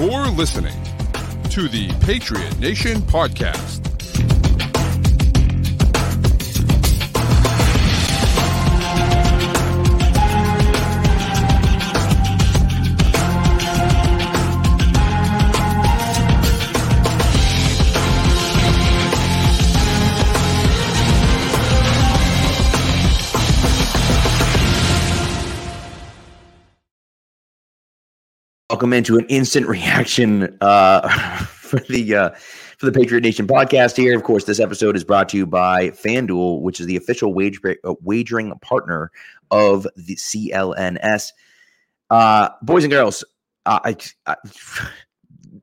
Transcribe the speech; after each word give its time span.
You're 0.00 0.28
listening 0.28 0.72
to 1.50 1.68
the 1.68 1.90
Patriot 2.00 2.58
Nation 2.58 3.02
Podcast. 3.02 3.89
Welcome 28.80 28.94
into 28.94 29.18
an 29.18 29.26
instant 29.26 29.66
reaction 29.66 30.56
uh, 30.62 31.06
for 31.44 31.80
the 31.80 32.14
uh, 32.14 32.30
for 32.78 32.86
the 32.86 32.92
Patriot 32.92 33.20
Nation 33.20 33.46
podcast. 33.46 33.94
Here, 33.94 34.16
of 34.16 34.22
course, 34.22 34.44
this 34.44 34.58
episode 34.58 34.96
is 34.96 35.04
brought 35.04 35.28
to 35.28 35.36
you 35.36 35.44
by 35.44 35.90
FanDuel, 35.90 36.62
which 36.62 36.80
is 36.80 36.86
the 36.86 36.96
official 36.96 37.34
wage 37.34 37.60
uh, 37.66 37.92
wagering 38.00 38.58
partner 38.60 39.12
of 39.50 39.86
the 39.96 40.16
CLNS. 40.16 41.32
Uh, 42.08 42.48
boys 42.62 42.84
and 42.84 42.90
girls, 42.90 43.22
I, 43.66 43.96
I, 44.26 44.36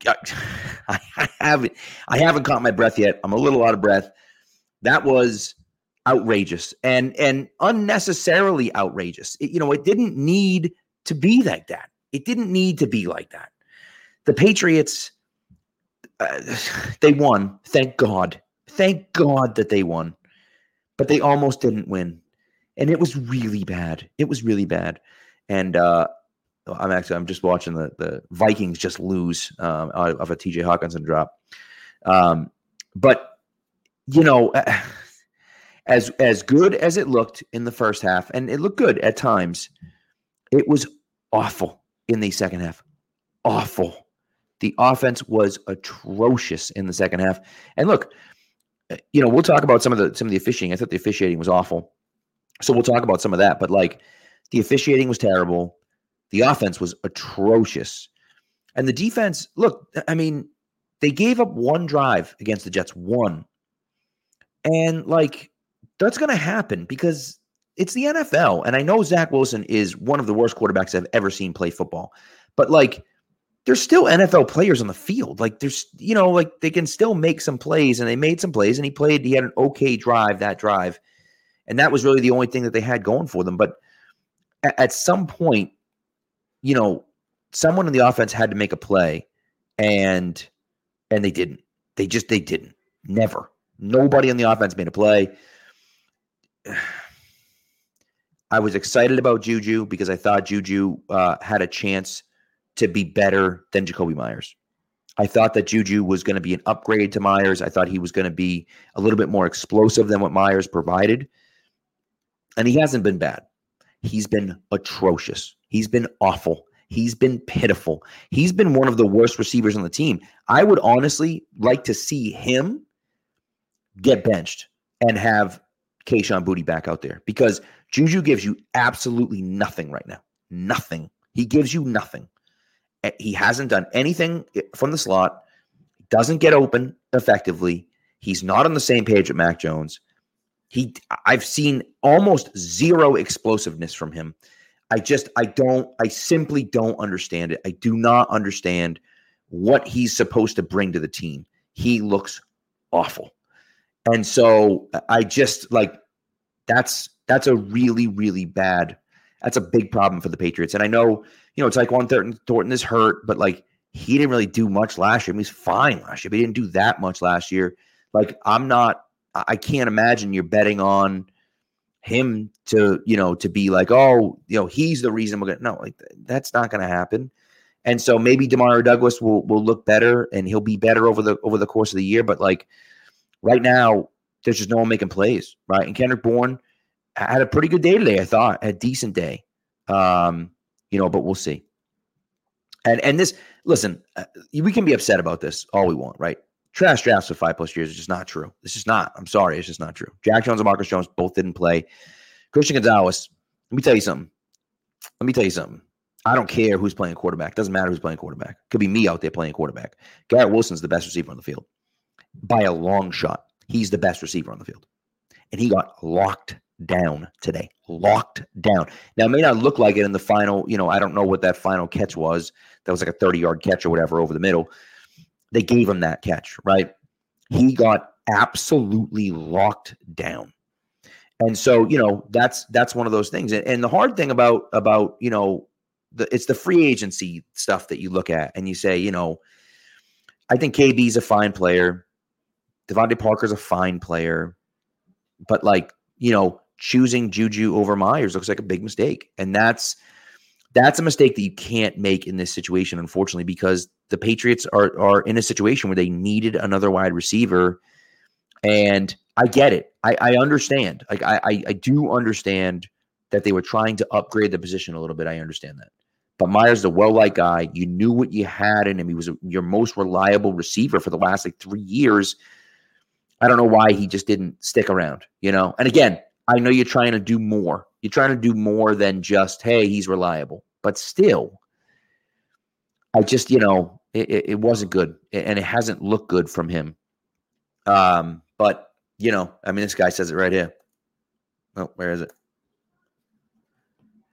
I, 0.88 1.00
I 1.16 1.28
haven't 1.40 1.72
I 2.06 2.18
haven't 2.18 2.44
caught 2.44 2.62
my 2.62 2.70
breath 2.70 3.00
yet. 3.00 3.18
I'm 3.24 3.32
a 3.32 3.36
little 3.36 3.64
out 3.64 3.74
of 3.74 3.80
breath. 3.80 4.08
That 4.82 5.02
was 5.02 5.56
outrageous 6.06 6.72
and 6.84 7.16
and 7.16 7.48
unnecessarily 7.58 8.72
outrageous. 8.76 9.36
It, 9.40 9.50
you 9.50 9.58
know, 9.58 9.72
it 9.72 9.82
didn't 9.82 10.16
need 10.16 10.70
to 11.06 11.16
be 11.16 11.42
like 11.42 11.66
that. 11.66 11.90
It 12.12 12.24
didn't 12.24 12.52
need 12.52 12.78
to 12.78 12.86
be 12.86 13.06
like 13.06 13.30
that. 13.30 13.50
The 14.24 14.34
Patriots, 14.34 15.10
uh, 16.20 16.56
they 17.00 17.12
won. 17.12 17.58
Thank 17.64 17.96
God. 17.96 18.40
Thank 18.68 19.12
God 19.12 19.54
that 19.56 19.68
they 19.68 19.82
won. 19.82 20.14
But 20.96 21.08
they 21.08 21.20
almost 21.20 21.60
didn't 21.60 21.88
win. 21.88 22.20
And 22.76 22.90
it 22.90 23.00
was 23.00 23.16
really 23.16 23.64
bad. 23.64 24.08
It 24.18 24.28
was 24.28 24.44
really 24.44 24.64
bad. 24.64 25.00
And 25.48 25.76
uh, 25.76 26.08
I'm 26.66 26.92
actually 26.92 27.16
I'm 27.16 27.26
just 27.26 27.42
watching 27.42 27.74
the 27.74 27.90
the 27.98 28.22
Vikings 28.30 28.78
just 28.78 29.00
lose 29.00 29.52
um, 29.58 29.90
of 29.90 30.30
a 30.30 30.36
TJ 30.36 30.62
Hockenson 30.62 31.04
drop. 31.04 31.32
Um, 32.04 32.50
but 32.94 33.38
you 34.06 34.22
know, 34.22 34.52
as 35.86 36.10
as 36.18 36.42
good 36.42 36.74
as 36.74 36.96
it 36.96 37.08
looked 37.08 37.42
in 37.52 37.64
the 37.64 37.72
first 37.72 38.02
half, 38.02 38.30
and 38.30 38.50
it 38.50 38.60
looked 38.60 38.78
good 38.78 38.98
at 39.00 39.16
times, 39.16 39.70
it 40.52 40.68
was 40.68 40.86
awful 41.32 41.77
in 42.08 42.20
the 42.20 42.30
second 42.30 42.60
half. 42.60 42.82
Awful. 43.44 44.06
The 44.60 44.74
offense 44.78 45.22
was 45.24 45.58
atrocious 45.68 46.70
in 46.70 46.86
the 46.86 46.92
second 46.92 47.20
half. 47.20 47.38
And 47.76 47.86
look, 47.86 48.12
uh, 48.90 48.96
you 49.12 49.20
know, 49.20 49.28
we'll 49.28 49.42
talk 49.42 49.62
about 49.62 49.82
some 49.82 49.92
of 49.92 49.98
the 49.98 50.14
some 50.14 50.26
of 50.26 50.30
the 50.30 50.36
officiating. 50.36 50.72
I 50.72 50.76
thought 50.76 50.90
the 50.90 50.96
officiating 50.96 51.38
was 51.38 51.48
awful. 51.48 51.92
So 52.60 52.72
we'll 52.72 52.82
talk 52.82 53.02
about 53.02 53.20
some 53.20 53.32
of 53.32 53.38
that, 53.38 53.60
but 53.60 53.70
like 53.70 54.00
the 54.50 54.58
officiating 54.58 55.08
was 55.08 55.18
terrible. 55.18 55.76
The 56.30 56.40
offense 56.40 56.80
was 56.80 56.94
atrocious. 57.04 58.08
And 58.74 58.86
the 58.88 58.92
defense, 58.92 59.48
look, 59.56 59.88
I 60.08 60.14
mean, 60.14 60.48
they 61.00 61.10
gave 61.10 61.40
up 61.40 61.50
one 61.50 61.86
drive 61.86 62.34
against 62.40 62.64
the 62.64 62.70
Jets, 62.70 62.94
one. 62.94 63.44
And 64.64 65.06
like 65.06 65.50
that's 65.98 66.18
going 66.18 66.30
to 66.30 66.36
happen 66.36 66.84
because 66.84 67.37
it's 67.78 67.94
the 67.94 68.04
NFL. 68.04 68.64
And 68.66 68.76
I 68.76 68.82
know 68.82 69.02
Zach 69.02 69.30
Wilson 69.30 69.64
is 69.64 69.96
one 69.96 70.20
of 70.20 70.26
the 70.26 70.34
worst 70.34 70.56
quarterbacks 70.56 70.94
I've 70.94 71.06
ever 71.12 71.30
seen 71.30 71.52
play 71.54 71.70
football. 71.70 72.12
But 72.56 72.70
like 72.70 73.04
there's 73.64 73.80
still 73.80 74.04
NFL 74.04 74.48
players 74.48 74.80
on 74.80 74.86
the 74.86 74.94
field. 74.94 75.40
Like 75.40 75.60
there's, 75.60 75.86
you 75.96 76.14
know, 76.14 76.30
like 76.30 76.60
they 76.60 76.70
can 76.70 76.86
still 76.86 77.14
make 77.14 77.40
some 77.40 77.56
plays 77.56 78.00
and 78.00 78.08
they 78.08 78.16
made 78.16 78.40
some 78.40 78.52
plays 78.52 78.78
and 78.78 78.84
he 78.84 78.90
played, 78.90 79.24
he 79.24 79.32
had 79.32 79.44
an 79.44 79.52
okay 79.56 79.96
drive 79.96 80.40
that 80.40 80.58
drive. 80.58 80.98
And 81.66 81.78
that 81.78 81.92
was 81.92 82.04
really 82.04 82.20
the 82.20 82.30
only 82.30 82.46
thing 82.46 82.64
that 82.64 82.72
they 82.72 82.80
had 82.80 83.04
going 83.04 83.28
for 83.28 83.44
them. 83.44 83.56
But 83.56 83.74
at, 84.62 84.78
at 84.80 84.92
some 84.92 85.26
point, 85.26 85.70
you 86.62 86.74
know, 86.74 87.04
someone 87.52 87.86
in 87.86 87.92
the 87.92 88.06
offense 88.06 88.32
had 88.32 88.50
to 88.50 88.56
make 88.56 88.72
a 88.72 88.76
play 88.76 89.26
and 89.78 90.48
and 91.10 91.24
they 91.24 91.30
didn't. 91.30 91.60
They 91.96 92.06
just 92.06 92.28
they 92.28 92.40
didn't. 92.40 92.74
Never. 93.04 93.50
Nobody 93.78 94.30
on 94.30 94.36
the 94.36 94.50
offense 94.50 94.76
made 94.76 94.88
a 94.88 94.92
play. 94.92 95.36
I 98.50 98.60
was 98.60 98.74
excited 98.74 99.18
about 99.18 99.42
Juju 99.42 99.86
because 99.86 100.08
I 100.08 100.16
thought 100.16 100.46
Juju 100.46 100.96
uh, 101.10 101.36
had 101.42 101.62
a 101.62 101.66
chance 101.66 102.22
to 102.76 102.88
be 102.88 103.04
better 103.04 103.64
than 103.72 103.84
Jakobi 103.84 104.14
Meyers. 104.14 104.54
I 105.18 105.26
thought 105.26 105.54
that 105.54 105.66
Juju 105.66 106.04
was 106.04 106.22
going 106.22 106.36
to 106.36 106.40
be 106.40 106.54
an 106.54 106.62
upgrade 106.64 107.12
to 107.12 107.20
Meyers. 107.20 107.60
I 107.60 107.68
thought 107.68 107.88
he 107.88 107.98
was 107.98 108.12
going 108.12 108.24
to 108.24 108.30
be 108.30 108.66
a 108.94 109.00
little 109.00 109.16
bit 109.16 109.28
more 109.28 109.46
explosive 109.46 110.08
than 110.08 110.20
what 110.20 110.32
Meyers 110.32 110.68
provided. 110.68 111.28
And 112.56 112.68
he 112.68 112.78
hasn't 112.78 113.02
been 113.02 113.18
bad. 113.18 113.42
He's 114.02 114.28
been 114.28 114.56
atrocious. 114.70 115.56
He's 115.68 115.88
been 115.88 116.06
awful. 116.20 116.64
He's 116.88 117.14
been 117.14 117.40
pitiful. 117.40 118.02
He's 118.30 118.52
been 118.52 118.74
one 118.74 118.88
of 118.88 118.96
the 118.96 119.06
worst 119.06 119.38
receivers 119.38 119.76
on 119.76 119.82
the 119.82 119.90
team. 119.90 120.20
I 120.46 120.62
would 120.62 120.78
honestly 120.78 121.44
like 121.58 121.84
to 121.84 121.94
see 121.94 122.30
him 122.30 122.86
get 124.00 124.24
benched 124.24 124.68
and 125.06 125.18
have 125.18 125.60
Kayshon 126.06 126.44
Boutte 126.44 126.64
back 126.64 126.88
out 126.88 127.02
there 127.02 127.22
because 127.26 127.60
Juju 127.90 128.22
gives 128.22 128.44
you 128.44 128.56
absolutely 128.74 129.42
nothing 129.42 129.90
right 129.90 130.06
now. 130.06 130.22
Nothing. 130.50 131.10
He 131.34 131.46
gives 131.46 131.72
you 131.72 131.84
nothing. 131.84 132.28
He 133.18 133.32
hasn't 133.32 133.70
done 133.70 133.86
anything 133.92 134.44
from 134.74 134.90
the 134.90 134.98
slot, 134.98 135.44
doesn't 136.10 136.38
get 136.38 136.52
open 136.52 136.96
effectively. 137.12 137.86
He's 138.20 138.42
not 138.42 138.66
on 138.66 138.74
the 138.74 138.80
same 138.80 139.04
page 139.04 139.28
with 139.28 139.36
Mac 139.36 139.60
Jones. 139.60 140.00
He 140.68 140.94
I've 141.24 141.44
seen 141.44 141.82
almost 142.02 142.56
zero 142.58 143.14
explosiveness 143.14 143.94
from 143.94 144.12
him. 144.12 144.34
I 144.90 144.98
just 144.98 145.28
I 145.36 145.44
don't 145.44 145.88
I 146.00 146.08
simply 146.08 146.64
don't 146.64 146.98
understand 146.98 147.52
it. 147.52 147.60
I 147.64 147.70
do 147.70 147.96
not 147.96 148.28
understand 148.30 149.00
what 149.48 149.86
he's 149.86 150.16
supposed 150.16 150.56
to 150.56 150.62
bring 150.62 150.92
to 150.92 151.00
the 151.00 151.08
team. 151.08 151.46
He 151.72 152.00
looks 152.00 152.40
awful. 152.90 153.30
And 154.12 154.26
so 154.26 154.88
I 155.08 155.22
just 155.22 155.70
like 155.72 155.94
that's 156.66 157.08
that's 157.28 157.46
a 157.46 157.56
really 157.56 158.06
really 158.06 158.44
bad. 158.44 158.96
That's 159.42 159.56
a 159.56 159.60
big 159.60 159.92
problem 159.92 160.20
for 160.20 160.28
the 160.28 160.36
Patriots. 160.36 160.74
And 160.74 160.82
I 160.82 160.88
know 160.88 161.24
you 161.54 161.62
know 161.62 161.66
it's 161.66 161.76
like 161.76 161.90
one 161.90 162.08
Thornton, 162.08 162.38
Thornton 162.46 162.72
is 162.72 162.82
hurt, 162.82 163.26
but 163.26 163.38
like 163.38 163.64
he 163.92 164.18
didn't 164.18 164.30
really 164.30 164.46
do 164.46 164.68
much 164.68 164.98
last 164.98 165.26
year. 165.26 165.34
I 165.34 165.36
mean, 165.36 165.40
he's 165.40 165.48
fine 165.48 166.02
last 166.02 166.24
year, 166.24 166.30
but 166.30 166.36
he 166.36 166.42
didn't 166.42 166.56
do 166.56 166.66
that 166.68 167.00
much 167.00 167.22
last 167.22 167.52
year. 167.52 167.76
Like 168.12 168.36
I'm 168.44 168.68
not. 168.68 169.04
I 169.34 169.56
can't 169.56 169.86
imagine 169.86 170.32
you're 170.32 170.42
betting 170.42 170.80
on 170.80 171.26
him 172.00 172.50
to 172.66 173.00
you 173.06 173.16
know 173.16 173.34
to 173.34 173.48
be 173.48 173.70
like 173.70 173.90
oh 173.90 174.38
you 174.46 174.58
know 174.58 174.66
he's 174.66 175.02
the 175.02 175.12
reason 175.12 175.38
we're 175.38 175.48
gonna 175.48 175.74
no 175.74 175.78
like 175.80 175.94
that's 176.24 176.54
not 176.54 176.70
gonna 176.70 176.88
happen 176.88 177.30
and 177.84 178.00
so 178.00 178.18
maybe 178.18 178.48
Demario 178.48 178.82
Douglas 178.82 179.20
will 179.20 179.44
will 179.46 179.62
look 179.62 179.84
better 179.84 180.28
and 180.32 180.48
he'll 180.48 180.60
be 180.60 180.76
better 180.76 181.06
over 181.06 181.20
the 181.22 181.36
over 181.42 181.58
the 181.58 181.66
course 181.66 181.92
of 181.92 181.98
the 181.98 182.04
year 182.04 182.22
but 182.22 182.40
like 182.40 182.66
right 183.42 183.60
now 183.60 184.08
there's 184.44 184.58
just 184.58 184.70
no 184.70 184.76
one 184.76 184.88
making 184.88 185.08
plays, 185.08 185.56
right? 185.66 185.86
And 185.86 185.94
Kendrick 185.94 186.22
Bourne 186.22 186.58
had 187.24 187.42
a 187.42 187.46
pretty 187.46 187.68
good 187.68 187.82
day 187.82 187.98
today, 187.98 188.20
I 188.20 188.24
thought, 188.24 188.58
a 188.62 188.72
decent 188.72 189.14
day. 189.14 189.44
Um, 189.88 190.50
you 190.90 190.98
know, 190.98 191.08
but 191.08 191.20
we'll 191.20 191.34
see. 191.34 191.64
And 192.84 193.00
and 193.00 193.18
this, 193.18 193.34
listen, 193.64 194.02
uh, 194.16 194.24
we 194.52 194.72
can 194.72 194.84
be 194.84 194.92
upset 194.92 195.20
about 195.20 195.40
this 195.40 195.66
all 195.72 195.86
we 195.86 195.94
want, 195.94 196.16
right? 196.18 196.38
Trash 196.72 197.02
drafts 197.02 197.28
for 197.28 197.34
five 197.34 197.56
plus 197.56 197.74
years 197.74 197.90
is 197.90 197.96
just 197.96 198.08
not 198.08 198.28
true. 198.28 198.52
It's 198.62 198.74
just 198.74 198.86
not. 198.86 199.12
I'm 199.16 199.26
sorry, 199.26 199.58
it's 199.58 199.66
just 199.66 199.80
not 199.80 199.94
true. 199.94 200.12
Jack 200.22 200.44
Jones 200.44 200.60
and 200.60 200.64
Marcus 200.64 200.88
Jones 200.88 201.08
both 201.16 201.34
didn't 201.34 201.54
play. 201.54 201.84
Christian 202.52 202.74
Gonzalez, 202.74 203.28
let 203.70 203.76
me 203.76 203.82
tell 203.82 203.94
you 203.94 204.00
something. 204.00 204.30
Let 205.20 205.26
me 205.26 205.32
tell 205.32 205.44
you 205.44 205.50
something. 205.50 205.80
I 206.24 206.34
don't 206.34 206.48
care 206.48 206.78
who's 206.78 206.94
playing 206.94 207.14
quarterback. 207.14 207.54
Doesn't 207.54 207.72
matter 207.72 207.88
who's 207.88 207.98
playing 207.98 208.18
quarterback. 208.18 208.56
Could 208.70 208.80
be 208.80 208.88
me 208.88 209.08
out 209.08 209.20
there 209.20 209.30
playing 209.30 209.54
quarterback. 209.54 209.96
Garrett 210.28 210.50
Wilson's 210.50 210.80
the 210.80 210.88
best 210.88 211.06
receiver 211.06 211.30
on 211.30 211.36
the 211.36 211.42
field 211.42 211.64
by 212.42 212.62
a 212.62 212.72
long 212.72 213.10
shot 213.10 213.44
he's 213.68 213.90
the 213.90 213.98
best 213.98 214.22
receiver 214.22 214.50
on 214.50 214.58
the 214.58 214.64
field. 214.64 214.86
And 215.52 215.60
he 215.60 215.68
got 215.68 216.02
locked 216.02 216.56
down 216.86 217.28
today. 217.40 217.68
Locked 217.88 218.42
down. 218.60 218.86
Now, 219.16 219.26
it 219.26 219.30
may 219.30 219.40
not 219.40 219.56
look 219.56 219.78
like 219.78 219.96
it 219.96 220.04
in 220.04 220.12
the 220.12 220.18
final, 220.18 220.64
you 220.68 220.76
know, 220.76 220.88
I 220.88 220.98
don't 220.98 221.14
know 221.14 221.24
what 221.24 221.42
that 221.42 221.56
final 221.56 221.86
catch 221.86 222.16
was. 222.16 222.52
That 222.84 222.92
was 222.92 223.00
like 223.00 223.08
a 223.08 223.18
30 223.18 223.38
yard 223.38 223.62
catch 223.62 223.84
or 223.84 223.90
whatever 223.90 224.20
over 224.20 224.32
the 224.32 224.40
middle. 224.40 224.70
They 225.52 225.62
gave 225.62 225.88
him 225.88 226.00
that 226.00 226.22
catch, 226.22 226.56
right? 226.64 226.92
He 227.50 227.74
got 227.74 228.10
absolutely 228.30 229.30
locked 229.30 229.94
down. 230.14 230.52
And 231.40 231.56
so, 231.56 231.88
you 231.88 231.98
know, 231.98 232.26
that's 232.30 232.64
that's 232.66 232.94
one 232.94 233.06
of 233.06 233.12
those 233.12 233.28
things. 233.28 233.52
And, 233.52 233.66
and 233.66 233.82
the 233.82 233.88
hard 233.88 234.16
thing 234.16 234.30
about 234.30 234.64
about, 234.72 235.16
you 235.20 235.30
know, 235.30 235.68
the 236.12 236.32
it's 236.34 236.46
the 236.46 236.54
free 236.54 236.84
agency 236.84 237.44
stuff 237.54 237.88
that 237.88 238.00
you 238.00 238.10
look 238.10 238.28
at 238.28 238.52
and 238.54 238.68
you 238.68 238.74
say, 238.74 238.96
you 238.96 239.12
know, 239.12 239.38
I 240.50 240.56
think 240.56 240.74
KB's 240.74 241.16
a 241.16 241.20
fine 241.20 241.52
player. 241.52 242.06
DeVante 242.88 243.18
Parker's 243.18 243.52
a 243.52 243.56
fine 243.56 244.00
player, 244.00 244.56
but 245.46 245.62
like, 245.62 245.92
you 246.16 246.32
know, 246.32 246.60
choosing 246.78 247.30
Juju 247.30 247.76
over 247.76 247.96
Meyers 247.96 248.34
looks 248.34 248.48
like 248.48 248.60
a 248.60 248.62
big 248.62 248.82
mistake. 248.82 249.30
And 249.36 249.54
that's 249.54 249.96
that's 250.74 250.98
a 250.98 251.02
mistake 251.02 251.34
that 251.34 251.42
you 251.42 251.52
can't 251.52 251.98
make 251.98 252.26
in 252.26 252.36
this 252.36 252.52
situation, 252.52 252.98
unfortunately, 252.98 253.44
because 253.44 253.88
the 254.10 254.18
Patriots 254.18 254.66
are 254.72 254.98
are 254.98 255.20
in 255.22 255.36
a 255.36 255.42
situation 255.42 255.90
where 255.90 255.96
they 255.96 256.08
needed 256.08 256.56
another 256.56 256.90
wide 256.90 257.12
receiver, 257.12 257.80
and 258.62 259.14
I 259.36 259.46
get 259.46 259.72
it. 259.72 259.92
I, 260.04 260.16
I 260.20 260.36
understand. 260.36 261.04
Like 261.10 261.22
I, 261.22 261.40
I 261.42 261.62
I 261.68 261.72
do 261.72 262.10
understand 262.12 262.88
that 263.30 263.44
they 263.44 263.52
were 263.52 263.62
trying 263.62 263.96
to 263.96 264.06
upgrade 264.10 264.52
the 264.52 264.58
position 264.58 264.94
a 264.94 265.00
little 265.00 265.16
bit. 265.16 265.26
I 265.26 265.38
understand 265.38 265.78
that. 265.78 265.88
But 266.38 266.50
Meyers 266.50 266.82
the 266.82 266.90
well 266.90 267.12
liked 267.12 267.36
guy. 267.36 267.68
You 267.72 267.86
knew 267.86 268.12
what 268.12 268.32
you 268.32 268.44
had 268.44 268.86
in 268.86 268.98
him. 268.98 269.08
He 269.08 269.14
was 269.14 269.28
a, 269.28 269.36
your 269.42 269.62
most 269.62 269.96
reliable 269.96 270.52
receiver 270.52 271.00
for 271.00 271.10
the 271.10 271.18
last 271.18 271.44
like 271.44 271.58
three 271.58 271.80
years. 271.80 272.36
I 273.40 273.48
don't 273.48 273.56
know 273.56 273.64
why 273.64 273.92
he 273.92 274.06
just 274.06 274.26
didn't 274.26 274.62
stick 274.64 274.90
around, 274.90 275.24
you 275.40 275.52
know? 275.52 275.74
And 275.78 275.86
again, 275.86 276.20
I 276.48 276.58
know 276.58 276.70
you're 276.70 276.84
trying 276.84 277.12
to 277.12 277.20
do 277.20 277.38
more. 277.38 277.86
You're 278.00 278.10
trying 278.10 278.30
to 278.30 278.36
do 278.36 278.54
more 278.54 278.94
than 278.94 279.22
just, 279.22 279.62
hey, 279.62 279.86
he's 279.86 280.08
reliable. 280.08 280.64
But 280.82 280.96
still, 280.96 281.60
I 283.14 283.20
just, 283.20 283.50
you 283.50 283.58
know, 283.58 284.00
it, 284.14 284.30
it 284.30 284.60
wasn't 284.60 284.90
good. 284.90 285.14
And 285.32 285.58
it 285.58 285.64
hasn't 285.64 286.02
looked 286.02 286.28
good 286.28 286.48
from 286.48 286.68
him. 286.68 286.96
Um, 287.86 288.42
but, 288.56 288.92
you 289.18 289.30
know, 289.30 289.52
I 289.64 289.72
mean, 289.72 289.82
this 289.82 289.94
guy 289.94 290.08
says 290.08 290.30
it 290.30 290.36
right 290.36 290.52
here. 290.52 290.72
Oh, 291.76 291.90
where 291.96 292.12
is 292.12 292.22
it? 292.22 292.32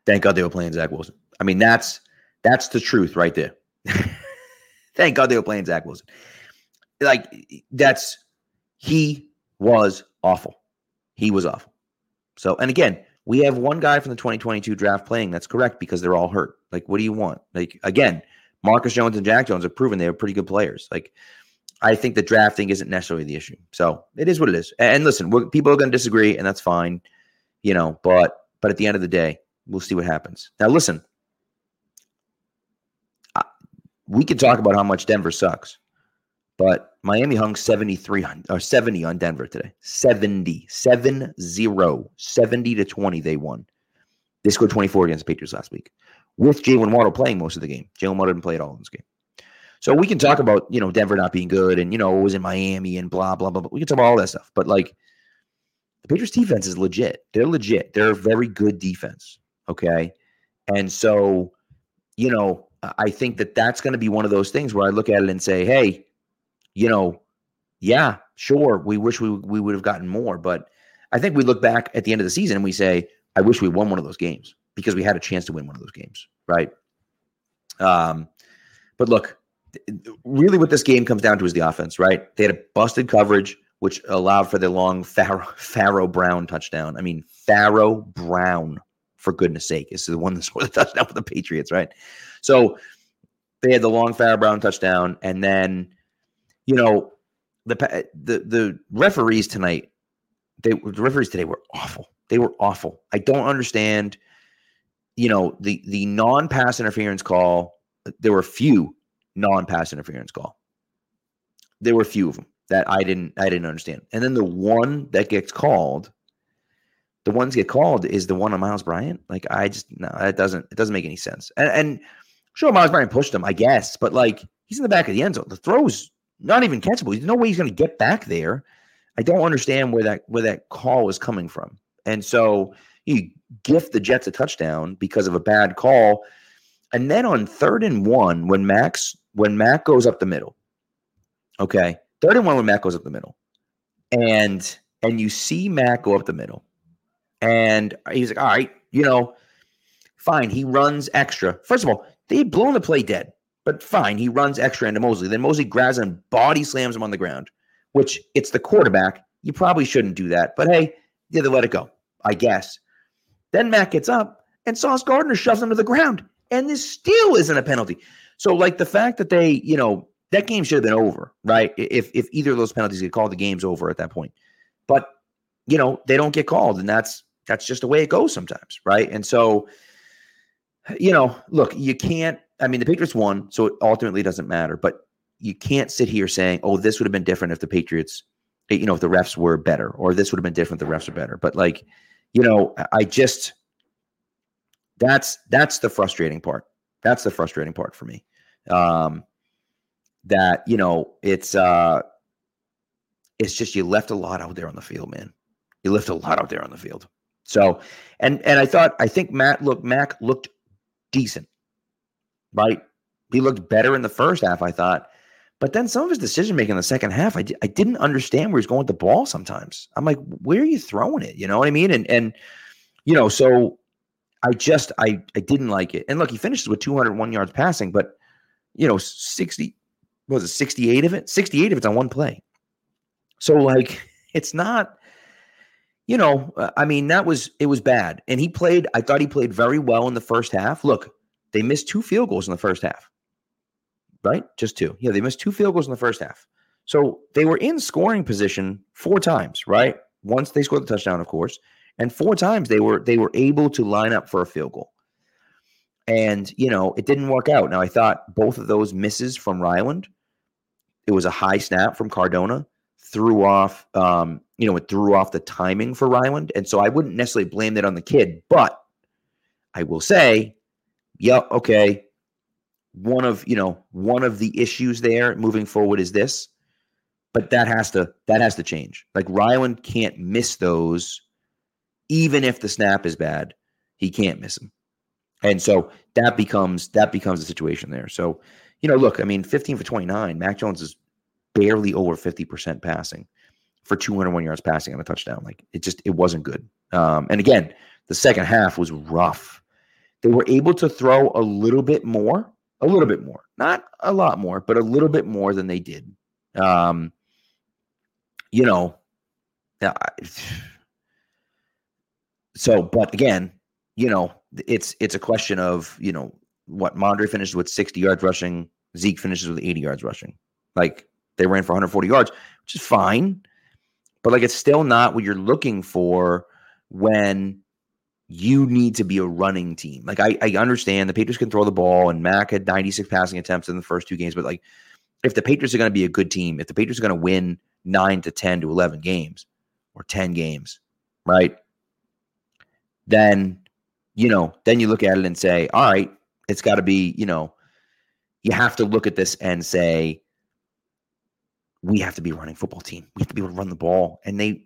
Thank 0.06 0.24
God 0.24 0.36
they 0.36 0.44
were 0.44 0.50
playing 0.50 0.74
Zach 0.74 0.92
Wilson. 0.92 1.16
I 1.40 1.44
mean, 1.44 1.58
that's 1.58 2.00
that's 2.44 2.70
the 2.70 2.80
truth 2.80 3.16
right 3.16 3.34
there. 3.34 3.56
Thank 4.96 5.16
God 5.16 5.30
they 5.30 5.36
were 5.36 5.44
playing 5.44 5.66
Zach 5.66 5.86
Wilson. 5.86 6.06
Like 7.02 7.26
that's 7.72 8.18
he 8.78 9.30
was 9.60 10.04
awful. 10.24 10.56
He 11.16 11.32
was 11.32 11.46
awful. 11.46 11.74
So, 12.38 12.56
and 12.58 12.70
again, 12.70 13.04
we 13.26 13.40
have 13.40 13.58
one 13.58 13.80
guy 13.80 14.00
from 14.00 14.12
the 14.12 14.16
2022 14.16 14.76
draft 14.76 15.06
playing. 15.06 15.32
That's 15.32 15.48
correct 15.48 15.80
because 15.80 16.02
they're 16.02 16.16
all 16.16 16.28
hurt. 16.28 16.56
Like, 16.72 16.88
what 16.88 16.98
do 16.98 17.04
you 17.04 17.14
want? 17.14 17.42
Like, 17.54 17.80
again, 17.84 18.22
Marcus 18.64 18.94
Jones 18.94 19.16
and 19.16 19.26
Jack 19.26 19.48
Jones 19.48 19.64
have 19.64 19.76
proven 19.76 19.98
they 20.00 20.08
are 20.08 20.14
pretty 20.14 20.34
good 20.34 20.48
players. 20.48 20.88
Like, 20.92 21.14
I 21.82 21.96
think 21.96 22.16
the 22.16 22.22
drafting 22.22 22.70
isn't 22.70 22.90
necessarily 22.90 23.24
the 23.24 23.36
issue. 23.36 23.56
So 23.72 24.06
it 24.18 24.30
is 24.30 24.40
what 24.40 24.50
it 24.50 24.56
is. 24.56 24.74
And 24.80 25.04
listen, 25.04 25.30
people 25.50 25.72
are 25.72 25.76
going 25.76 25.92
to 25.92 25.96
disagree, 25.96 26.38
and 26.38 26.46
that's 26.46 26.62
fine, 26.62 27.02
you 27.64 27.74
know. 27.74 28.00
But 28.04 28.38
but 28.62 28.72
at 28.72 28.78
the 28.78 28.88
end 28.88 28.96
of 28.96 29.02
the 29.02 29.08
day, 29.08 29.40
we'll 29.68 29.82
see 29.82 29.96
what 29.96 30.06
happens. 30.06 30.52
Now, 30.60 30.68
listen, 30.68 31.04
we 34.08 34.24
can 34.24 34.38
talk 34.38 34.60
about 34.60 34.76
how 34.76 34.84
much 34.84 35.06
Denver 35.06 35.32
sucks, 35.32 35.78
but 36.58 36.94
Miami 37.04 37.36
hung 37.36 37.56
73 37.56 38.24
on, 38.24 38.44
or 38.50 38.60
70 38.60 39.04
on 39.04 39.18
Denver 39.18 39.48
today. 39.48 39.74
70, 39.82 40.66
7 40.70 41.34
0, 41.40 42.12
70 42.18 42.76
to 42.76 42.86
20 42.86 43.22
they 43.22 43.38
won. 43.38 43.66
They 44.44 44.52
scored 44.52 44.72
24 44.72 45.06
against 45.06 45.26
the 45.26 45.34
Patriots 45.34 45.54
last 45.54 45.72
week 45.72 45.92
with 46.38 46.64
Jaylen 46.64 46.92
Waddle 46.92 47.12
playing 47.12 47.38
most 47.38 47.56
of 47.56 47.62
the 47.62 47.68
game. 47.68 47.90
Jaylen 48.00 48.18
Waddle 48.18 48.34
didn't 48.34 48.44
play 48.44 48.56
at 48.56 48.62
all 48.62 48.74
in 48.74 48.80
this 48.80 48.90
game. 48.90 49.04
So 49.80 49.94
we 49.94 50.08
can 50.08 50.18
talk 50.18 50.40
about, 50.40 50.66
you 50.70 50.80
know, 50.80 50.92
Denver 50.92 51.16
not 51.16 51.34
being 51.34 51.48
good 51.48 51.80
and, 51.80 51.92
you 51.92 51.98
know, 51.98 52.18
it 52.18 52.24
was 52.24 52.34
in 52.34 52.42
Miami 52.42 52.98
and 52.98 53.10
blah, 53.10 53.36
blah, 53.36 53.50
blah. 53.50 53.62
blah. 53.62 53.70
We 53.72 53.80
can 53.80 53.88
talk 53.88 53.98
about 53.98 54.06
all 54.06 54.18
that 54.18 54.30
stuff. 54.30 54.52
But 54.56 54.68
like 54.68 54.96
the 56.02 56.08
Patriots 56.08 56.34
defense 56.34 56.68
is 56.68 56.78
legit. 56.78 57.26
They're 57.34 57.48
legit. 57.48 57.94
They're 57.94 58.12
a 58.12 58.16
very 58.16 58.48
good 58.48 58.80
defense. 58.80 59.38
Okay. 59.70 60.12
And 60.74 60.92
so, 60.92 61.52
you 62.18 62.32
know, 62.32 62.68
I 62.98 63.10
think 63.10 63.38
that 63.38 63.56
that's 63.56 63.82
going 63.82 63.94
to 63.94 64.00
be 64.00 64.10
one 64.10 64.26
of 64.26 64.32
those 64.32 64.52
things 64.52 64.74
where 64.74 64.88
I 64.88 64.92
look 64.92 65.10
at 65.10 65.24
it 65.24 65.30
and 65.30 65.42
say, 65.42 65.66
hey, 65.66 66.06
you 66.76 66.90
know, 66.90 67.22
yeah, 67.80 68.18
sure, 68.36 68.78
we 68.78 68.98
wish 68.98 69.20
we 69.20 69.30
we 69.30 69.60
would 69.60 69.74
have 69.74 69.84
gotten 69.84 70.08
more, 70.08 70.38
but 70.38 70.70
I 71.12 71.20
think 71.20 71.36
we 71.36 71.44
look 71.44 71.62
back 71.62 71.90
at 71.94 72.04
the 72.04 72.12
end 72.12 72.22
of 72.22 72.26
the 72.26 72.32
season 72.32 72.58
and 72.58 72.64
we 72.64 72.72
say, 72.72 73.08
I 73.36 73.42
wish 73.42 73.62
we 73.62 73.70
won 73.70 73.90
one 73.90 74.00
of 74.00 74.06
those 74.06 74.18
games 74.18 74.54
because 74.76 74.96
we 74.96 75.04
had 75.04 75.16
a 75.16 75.20
chance 75.20 75.46
to 75.46 75.54
win 75.54 75.66
one 75.66 75.76
of 75.76 75.82
those 75.82 75.92
games, 75.92 76.28
right? 76.48 76.70
Um, 77.80 78.28
but 78.98 79.10
look, 79.10 79.38
really, 80.24 80.58
what 80.58 80.70
this 80.70 80.84
game 80.84 81.06
comes 81.06 81.22
down 81.22 81.40
to 81.40 81.46
is 81.46 81.54
the 81.54 81.62
offense, 81.62 82.00
right? 82.00 82.36
They 82.36 82.44
had 82.44 82.56
a 82.56 82.60
busted 82.74 83.08
coverage, 83.08 83.58
which 83.80 84.02
allowed 84.08 84.50
for 84.50 84.58
the 84.58 84.70
long 84.70 85.04
Pharaoh 85.04 86.08
Brown 86.08 86.48
touchdown. 86.48 86.98
I 86.98 87.02
mean, 87.02 87.24
Pharaoh 87.28 88.02
Brown, 88.02 88.80
for 89.16 89.34
goodness 89.34 89.68
sake, 89.68 89.88
is 89.92 90.06
the 90.06 90.18
one 90.18 90.34
that 90.34 90.44
scored 90.46 90.66
the 90.66 90.72
touchdown 90.72 91.06
for 91.06 91.14
the 91.14 91.22
Patriots, 91.22 91.72
right? 91.72 91.90
So 92.42 92.78
they 93.62 93.74
had 93.74 93.82
the 93.82 93.90
long 93.90 94.14
Pharaoh 94.14 94.38
Brown 94.38 94.60
touchdown, 94.60 95.18
and 95.22 95.44
then 95.44 95.90
you 96.66 96.76
know 96.76 97.12
the 97.66 97.76
the 98.14 98.40
the 98.40 98.80
referees 98.92 99.48
tonight. 99.48 99.92
They 100.62 100.72
the 100.72 101.02
referees 101.02 101.30
today 101.30 101.46
were 101.46 101.62
awful. 101.74 102.10
They 102.30 102.38
were 102.38 102.54
awful. 102.60 103.02
I 103.12 103.20
don't 103.20 103.48
understand. 103.48 104.18
You 105.16 105.30
know 105.30 105.58
the 105.60 105.82
the 105.88 106.06
non 106.06 106.48
pass 106.48 106.80
interference 106.80 107.22
call. 107.22 107.80
There 108.20 108.32
were 108.32 108.40
a 108.40 108.44
few 108.44 108.96
non 109.36 109.66
pass 109.66 109.94
interference 109.94 110.32
call. 110.32 110.60
There 111.82 111.96
were 111.96 112.02
a 112.02 112.06
few 112.06 112.30
of 112.30 112.36
them 112.36 112.46
that 112.70 112.90
I 112.90 113.04
didn't 113.04 113.34
I 113.38 113.50
didn't 113.50 113.68
understand. 113.68 114.02
And 114.12 114.24
then 114.24 114.34
the 114.34 114.44
one 114.44 115.08
that 115.12 115.30
gets 115.30 115.52
called, 115.52 116.12
the 117.24 117.32
ones 117.32 117.56
get 117.56 117.68
called 117.68 118.06
is 118.06 118.28
the 118.28 118.36
one 118.36 118.54
on 118.54 118.60
Miles 118.60 118.84
Bryant. 118.84 119.22
Like 119.30 119.46
I 119.50 119.70
just 119.70 119.88
no, 119.98 120.10
that 120.20 120.38
doesn't 120.38 120.66
it 120.72 120.76
doesn't 120.76 120.94
make 120.94 121.06
any 121.06 121.16
sense. 121.16 121.52
And, 121.58 121.70
and 121.70 122.00
Sure, 122.56 122.72
Miles 122.72 122.90
Bryant 122.90 123.12
pushed 123.12 123.36
him, 123.36 123.44
I 123.44 123.52
guess, 123.52 123.98
but 123.98 124.14
like 124.14 124.42
he's 124.68 124.80
in 124.80 124.84
the 124.84 124.90
back 124.90 125.10
of 125.10 125.14
the 125.14 125.22
end 125.22 125.36
zone. 125.36 125.46
The 125.50 125.58
throw's 125.58 126.10
not 126.40 126.64
even 126.64 126.82
catchable. 126.82 127.12
There's 127.12 127.24
no 127.26 127.36
way 127.36 127.48
he's 127.48 127.58
going 127.58 127.70
to 127.70 127.76
get 127.76 127.98
back 127.98 128.26
there. 128.26 128.64
I 129.18 129.22
don't 129.22 129.42
understand 129.42 129.94
where 129.94 130.04
that 130.04 130.24
where 130.28 130.44
that 130.44 130.70
call 130.70 131.10
is 131.10 131.18
coming 131.18 131.48
from. 131.48 131.78
And 132.06 132.24
so 132.24 132.74
you 133.06 133.30
gift 133.64 133.94
the 133.94 134.00
Jets 134.00 134.28
a 134.28 134.32
touchdown 134.32 134.96
because 134.96 135.28
of 135.28 135.36
a 135.36 135.40
bad 135.40 135.76
call. 135.76 136.24
And 136.94 137.10
then 137.10 137.26
on 137.26 137.46
third 137.46 137.84
and 137.84 138.06
one, 138.06 138.48
when 138.48 138.66
Max 138.66 139.16
when 139.34 139.58
Mac 139.58 139.86
goes 139.86 140.06
up 140.06 140.20
the 140.20 140.26
middle, 140.26 140.56
okay, 141.60 141.98
third 142.22 142.38
and 142.38 142.46
one 142.46 142.56
when 142.56 142.66
Mac 142.66 142.82
goes 142.82 142.96
up 142.96 143.04
the 143.04 143.10
middle, 143.10 143.36
and 144.12 144.78
and 145.02 145.20
you 145.20 145.30
see 145.30 145.70
Mac 145.70 146.04
go 146.04 146.16
up 146.16 146.26
the 146.26 146.34
middle, 146.34 146.64
and 147.42 147.96
he's 148.12 148.30
like, 148.30 148.40
all 148.40 148.46
right, 148.46 148.72
you 148.92 149.04
know, 149.04 149.36
fine. 150.18 150.50
He 150.50 150.64
runs 150.64 151.10
extra. 151.14 151.60
First 151.64 151.84
of 151.84 151.90
all, 151.90 152.06
they 152.28 152.38
had 152.38 152.52
blown 152.52 152.74
the 152.74 152.82
play 152.82 153.04
dead, 153.04 153.34
but 153.66 153.84
fine. 153.84 154.18
He 154.18 154.30
runs 154.30 154.58
extra 154.58 154.88
into 154.88 155.02
Mosley. 155.02 155.28
Then 155.28 155.42
Mosley 155.42 155.66
grabs 155.66 155.98
him, 155.98 156.24
body 156.30 156.64
slams 156.64 156.96
him 156.96 157.04
on 157.04 157.12
the 157.12 157.18
ground, 157.18 157.50
which 157.92 158.20
it's 158.36 158.52
the 158.52 158.60
quarterback. 158.60 159.26
You 159.42 159.52
probably 159.52 159.86
shouldn't 159.86 160.16
do 160.16 160.30
that. 160.30 160.54
But 160.56 160.68
hey, 160.70 160.94
yeah, 161.32 161.42
they 161.42 161.50
let 161.50 161.66
it 161.66 161.72
go, 161.72 161.90
I 162.24 162.36
guess. 162.36 162.80
Then 163.52 163.70
Matt 163.70 163.92
gets 163.92 164.08
up 164.08 164.46
and 164.66 164.78
Sauce 164.78 165.04
Gardner 165.04 165.36
shoves 165.36 165.62
him 165.62 165.70
to 165.70 165.76
the 165.76 165.84
ground. 165.84 166.24
And 166.52 166.70
this 166.70 166.90
still 166.90 167.36
isn't 167.36 167.58
a 167.58 167.64
penalty. 167.64 167.98
So, 168.38 168.54
like 168.54 168.78
the 168.78 168.86
fact 168.86 169.18
that 169.18 169.30
they, 169.30 169.50
you 169.64 169.76
know, 169.76 170.08
that 170.32 170.48
game 170.48 170.64
should 170.64 170.76
have 170.76 170.84
been 170.84 170.94
over, 170.94 171.34
right? 171.44 171.74
If 171.78 172.12
if 172.14 172.28
either 172.32 172.52
of 172.52 172.58
those 172.58 172.74
penalties 172.74 173.02
get 173.02 173.12
called, 173.12 173.32
the 173.32 173.38
game's 173.38 173.64
over 173.64 173.90
at 173.90 173.98
that 173.98 174.12
point. 174.12 174.34
But 174.88 175.10
you 175.66 175.78
know, 175.78 176.02
they 176.08 176.18
don't 176.18 176.34
get 176.34 176.46
called, 176.46 176.80
and 176.80 176.88
that's 176.88 177.24
that's 177.48 177.66
just 177.66 177.82
the 177.82 177.88
way 177.88 178.04
it 178.04 178.10
goes 178.10 178.34
sometimes, 178.34 178.80
right? 178.86 179.10
And 179.10 179.26
so 179.26 179.68
you 181.00 181.12
know, 181.12 181.36
look, 181.50 181.74
you 181.76 181.96
can't. 181.96 182.40
I 182.60 182.68
mean, 182.68 182.80
the 182.80 182.86
Patriots 182.86 183.16
won, 183.16 183.52
so 183.52 183.66
it 183.66 183.74
ultimately 183.82 184.24
doesn't 184.24 184.48
matter. 184.48 184.78
But 184.78 185.08
you 185.40 185.54
can't 185.54 185.92
sit 185.92 186.08
here 186.08 186.28
saying, 186.28 186.60
"Oh, 186.64 186.78
this 186.78 187.00
would 187.00 187.06
have 187.06 187.12
been 187.12 187.24
different 187.24 187.52
if 187.52 187.60
the 187.60 187.68
Patriots, 187.68 188.24
eh, 188.70 188.76
you 188.76 188.86
know, 188.86 188.96
if 188.96 189.02
the 189.02 189.10
refs 189.10 189.38
were 189.38 189.58
better, 189.58 189.90
or 189.92 190.14
this 190.14 190.32
would 190.32 190.38
have 190.38 190.44
been 190.44 190.54
different 190.54 190.82
if 190.82 190.88
the 190.88 190.94
refs 190.94 191.08
were 191.08 191.16
better." 191.16 191.38
But 191.38 191.56
like, 191.56 191.86
you 192.34 192.42
know, 192.42 192.74
I 192.94 193.04
just 193.04 193.54
that's 194.98 195.38
that's 195.50 195.80
the 195.80 195.90
frustrating 195.90 196.42
part. 196.42 196.66
That's 197.04 197.24
the 197.24 197.32
frustrating 197.32 197.74
part 197.74 197.96
for 197.96 198.06
me. 198.06 198.24
Um, 198.70 199.24
that 200.26 200.64
you 200.68 200.78
know, 200.78 201.14
it's 201.22 201.56
uh, 201.56 202.02
it's 203.40 203.54
just 203.54 203.76
you 203.76 203.86
left 203.86 204.12
a 204.12 204.16
lot 204.16 204.42
out 204.42 204.56
there 204.56 204.68
on 204.68 204.76
the 204.76 204.82
field, 204.82 205.12
man. 205.12 205.34
You 205.84 205.92
left 205.92 206.10
a 206.10 206.16
lot 206.16 206.40
out 206.40 206.50
there 206.50 206.64
on 206.64 206.72
the 206.72 206.78
field. 206.78 207.08
So, 207.44 207.80
and 208.20 208.42
and 208.42 208.60
I 208.60 208.66
thought 208.66 208.96
I 209.00 209.08
think 209.08 209.32
Matt 209.32 209.64
looked 209.64 209.84
Mac 209.84 210.20
looked 210.22 210.50
decent, 211.16 211.48
right? 212.54 212.82
He 213.32 213.40
looked 213.40 213.70
better 213.70 213.96
in 213.96 214.02
the 214.02 214.10
first 214.10 214.44
half, 214.44 214.62
I 214.62 214.72
thought. 214.72 215.08
But 215.62 215.72
then 215.72 215.88
some 215.88 216.04
of 216.04 216.10
his 216.10 216.18
decision 216.18 216.58
making 216.58 216.72
in 216.72 216.78
the 216.78 216.84
second 216.84 217.12
half, 217.12 217.38
I 217.38 217.42
d- 217.42 217.56
I 217.64 217.68
didn't 217.68 217.98
understand 217.98 218.52
where 218.52 218.60
he's 218.60 218.68
going 218.68 218.80
with 218.80 218.88
the 218.88 218.94
ball 218.94 219.26
sometimes. 219.26 219.88
I'm 219.96 220.04
like, 220.04 220.18
where 220.44 220.62
are 220.62 220.66
you 220.66 220.78
throwing 220.78 221.24
it? 221.24 221.38
You 221.38 221.48
know 221.48 221.58
what 221.60 221.70
I 221.70 221.72
mean? 221.72 221.92
And, 221.92 222.06
and 222.10 222.34
you 223.06 223.14
know, 223.14 223.30
so 223.30 223.80
I 224.44 224.52
just, 224.52 224.92
I, 225.00 225.20
I 225.36 225.40
didn't 225.40 225.70
like 225.70 225.96
it. 225.96 226.06
And 226.10 226.20
look, 226.20 226.30
he 226.30 226.38
finishes 226.38 226.68
with 226.68 226.82
201 226.82 227.32
yards 227.32 227.54
passing, 227.54 227.92
but, 227.92 228.18
you 228.74 228.86
know, 228.86 228.98
60, 228.98 229.74
was 230.28 230.44
it 230.44 230.50
68 230.50 231.06
of 231.06 231.14
it? 231.14 231.30
68 231.30 231.72
of 231.72 231.78
it's 231.78 231.88
on 231.88 231.96
one 231.96 232.10
play. 232.10 232.44
So, 233.40 233.56
like, 233.56 234.02
it's 234.34 234.54
not, 234.54 234.98
you 236.08 236.18
know, 236.18 236.54
uh, 236.58 236.72
I 236.78 236.86
mean, 236.86 237.08
that 237.08 237.26
was 237.26 237.50
it 237.60 237.66
was 237.66 237.82
bad. 237.82 238.22
And 238.28 238.40
he 238.40 238.50
played, 238.50 238.88
I 238.94 239.02
thought 239.02 239.22
he 239.22 239.28
played 239.28 239.54
very 239.54 239.80
well 239.80 240.08
in 240.08 240.14
the 240.14 240.22
first 240.22 240.52
half. 240.52 240.84
Look, 240.84 241.14
they 241.52 241.62
missed 241.62 241.88
two 241.88 242.02
field 242.02 242.30
goals 242.30 242.48
in 242.48 242.52
the 242.52 242.58
first 242.58 242.82
half. 242.82 243.10
Right? 244.24 244.44
Just 244.58 244.78
two. 244.78 244.98
Yeah, 245.00 245.12
they 245.12 245.22
missed 245.22 245.40
two 245.40 245.52
field 245.52 245.74
goals 245.74 245.88
in 245.88 245.92
the 245.92 245.98
first 245.98 246.20
half. 246.22 246.48
So 246.86 247.20
they 247.34 247.46
were 247.46 247.58
in 247.58 247.80
scoring 247.80 248.24
position 248.24 248.84
four 248.94 249.20
times, 249.20 249.68
right? 249.68 249.98
Once 250.24 250.52
they 250.52 250.64
scored 250.64 250.84
the 250.84 250.88
touchdown, 250.88 251.20
of 251.20 251.28
course, 251.28 251.60
and 251.98 252.12
four 252.12 252.36
times 252.36 252.70
they 252.70 252.80
were 252.80 253.00
they 253.00 253.18
were 253.18 253.32
able 253.34 253.70
to 253.72 253.84
line 253.84 254.14
up 254.14 254.30
for 254.30 254.42
a 254.42 254.48
field 254.48 254.74
goal. 254.74 254.92
And, 256.08 256.54
you 256.58 256.70
know, 256.70 256.94
it 256.98 257.08
didn't 257.08 257.30
work 257.30 257.50
out. 257.50 257.70
Now, 257.72 257.82
I 257.82 257.88
thought 257.88 258.36
both 258.36 258.60
of 258.60 258.68
those 258.68 258.94
misses 258.94 259.36
from 259.36 259.60
Ryland, 259.60 260.08
it 261.08 261.14
was 261.14 261.26
a 261.26 261.32
high 261.32 261.58
snap 261.58 261.98
from 261.98 262.12
Cardona, 262.12 262.68
threw 263.00 263.44
off, 263.44 263.88
um, 263.96 264.42
you 264.58 264.68
know, 264.68 264.78
it 264.78 264.88
threw 264.88 265.16
off 265.16 265.32
the 265.32 265.40
timing 265.40 265.94
for 265.94 266.08
Ryland. 266.08 266.52
And 266.56 266.68
so 266.68 266.80
I 266.80 266.90
wouldn't 266.90 267.16
necessarily 267.16 267.50
blame 267.50 267.74
that 267.74 267.86
on 267.86 267.96
the 267.96 268.02
kid, 268.02 268.42
but 268.50 268.80
I 269.74 269.84
will 269.84 270.00
say, 270.00 270.56
yeah, 271.18 271.42
okay. 271.52 272.06
One 272.94 273.26
of, 273.26 273.46
you 273.46 273.58
know, 273.58 273.84
one 273.92 274.24
of 274.24 274.40
the 274.40 274.58
issues 274.60 275.02
there 275.02 275.36
moving 275.36 275.66
forward 275.66 276.00
is 276.00 276.14
this, 276.14 276.48
but 277.34 277.50
that 277.50 277.68
has 277.68 277.92
to, 277.92 278.14
that 278.28 278.40
has 278.40 278.56
to 278.56 278.64
change. 278.64 279.06
Like 279.14 279.26
Ryland 279.28 279.84
can't 279.84 280.18
miss 280.18 280.56
those, 280.56 281.22
even 282.08 282.46
if 282.46 282.62
the 282.62 282.70
snap 282.70 283.06
is 283.06 283.18
bad, 283.18 283.54
he 283.98 284.10
can't 284.10 284.40
miss 284.40 284.56
them. 284.56 284.72
And 285.44 285.62
so 285.62 285.92
that 286.16 286.38
becomes 286.38 286.88
that 286.90 287.12
becomes 287.12 287.40
the 287.42 287.46
situation 287.46 287.92
there. 287.92 288.08
So, 288.08 288.40
you 288.82 288.90
know, 288.90 288.96
look, 288.96 289.20
I 289.20 289.26
mean, 289.26 289.44
15 289.44 289.78
for 289.78 289.84
29, 289.84 290.40
Mac 290.40 290.58
Jones 290.58 290.82
is 290.82 290.96
barely 291.54 291.94
over 291.94 292.16
50% 292.16 292.82
passing 292.82 293.28
for 293.86 293.96
201 293.96 294.44
yards 294.44 294.60
passing 294.62 294.94
on 294.94 295.00
a 295.00 295.04
touchdown. 295.04 295.42
Like 295.46 295.64
it 295.72 295.82
just 295.82 296.02
it 296.04 296.12
wasn't 296.12 296.44
good. 296.44 296.68
Um, 296.92 297.28
and 297.30 297.40
again, 297.40 297.74
the 298.08 298.16
second 298.16 298.46
half 298.46 298.78
was 298.78 298.92
rough. 298.92 299.62
They 300.22 300.30
were 300.30 300.46
able 300.48 300.74
to 300.76 300.90
throw 300.90 301.32
a 301.36 301.42
little 301.42 301.84
bit 301.84 302.04
more, 302.04 302.52
a 302.82 302.88
little 302.88 303.08
bit 303.08 303.24
more, 303.24 303.44
not 303.58 303.86
a 304.02 304.12
lot 304.12 304.40
more, 304.40 304.60
but 304.60 304.78
a 304.78 304.82
little 304.82 305.10
bit 305.10 305.26
more 305.26 305.54
than 305.54 305.68
they 305.68 305.80
did. 305.80 306.12
Um, 306.56 307.14
you 308.52 308.66
know, 308.66 308.96
so, 312.56 312.82
but 312.82 313.14
again, 313.14 313.52
you 313.96 314.10
know, 314.10 314.34
it's 314.68 314.96
it's 315.00 315.16
a 315.16 315.20
question 315.20 315.60
of 315.60 315.96
you 316.00 316.12
know 316.12 316.34
what 316.66 316.98
Mondre 316.98 317.30
finishes 317.30 317.56
with 317.56 317.70
60 317.70 318.00
yards 318.00 318.24
rushing, 318.24 318.68
Zeke 318.98 319.20
finishes 319.20 319.48
with 319.48 319.60
80 319.62 319.80
yards 319.80 320.04
rushing. 320.04 320.36
Like 320.76 321.08
they 321.38 321.46
ran 321.46 321.62
for 321.64 321.74
140 321.74 322.08
yards, 322.08 322.32
which 322.64 322.76
is 322.76 322.82
fine, 322.82 323.42
but 324.26 324.34
like 324.34 324.42
it's 324.42 324.56
still 324.56 324.84
not 324.84 325.14
what 325.14 325.24
you're 325.24 325.36
looking 325.36 325.84
for 325.84 326.48
when 326.90 327.62
you 328.28 328.66
need 328.66 328.96
to 328.96 329.04
be 329.04 329.20
a 329.20 329.24
running 329.24 329.76
team. 329.76 330.04
Like 330.04 330.20
I, 330.20 330.36
I 330.42 330.58
understand 330.58 331.08
the 331.08 331.14
Patriots 331.14 331.38
can 331.38 331.52
throw 331.52 331.64
the 331.64 331.72
ball, 331.72 332.10
and 332.10 332.24
Mac 332.24 332.50
had 332.50 332.66
96 332.66 333.08
passing 333.08 333.38
attempts 333.38 333.70
in 333.70 333.76
the 333.76 333.84
first 333.84 334.08
two 334.08 334.18
games, 334.18 334.34
but 334.34 334.44
like 334.44 334.64
if 335.24 335.36
the 335.36 335.44
Patriots 335.44 335.76
are 335.76 335.78
going 335.78 335.92
to 335.92 335.94
be 335.94 336.06
a 336.06 336.10
good 336.10 336.32
team, 336.32 336.60
if 336.60 336.66
the 336.66 336.74
Patriots 336.74 336.98
are 336.98 337.04
going 337.04 337.16
to 337.16 337.22
win 337.22 337.60
nine 337.84 338.22
to 338.22 338.32
10 338.32 338.62
to 338.62 338.72
11 338.72 339.00
games 339.02 339.46
or 339.94 340.02
10 340.02 340.34
games, 340.34 340.80
right? 341.28 341.56
Then 343.06 343.60
you 344.16 344.30
know, 344.30 344.56
then 344.64 344.80
you 344.80 344.88
look 344.88 345.04
at 345.04 345.20
it 345.20 345.26
and 345.28 345.38
say, 345.38 345.68
all 345.72 345.92
right, 345.92 346.12
it's 346.50 346.64
got 346.64 346.76
to 346.76 346.82
be, 346.82 347.14
you 347.16 347.28
know, 347.28 347.54
you 348.42 348.54
have 348.54 348.76
to 348.78 348.86
look 348.86 349.06
at 349.06 349.18
this 349.18 349.36
and 349.36 349.64
say, 349.64 350.24
we 351.86 352.00
have 352.00 352.16
to 352.16 352.22
be 352.22 352.32
running 352.32 352.56
football 352.56 352.82
team. 352.82 353.08
We 353.16 353.22
have 353.22 353.28
to 353.28 353.34
be 353.34 353.42
able 353.42 353.52
to 353.52 353.58
run 353.58 353.70
the 353.70 353.76
ball. 353.76 354.20
And 354.26 354.40
they, 354.40 354.50
I 354.50 354.58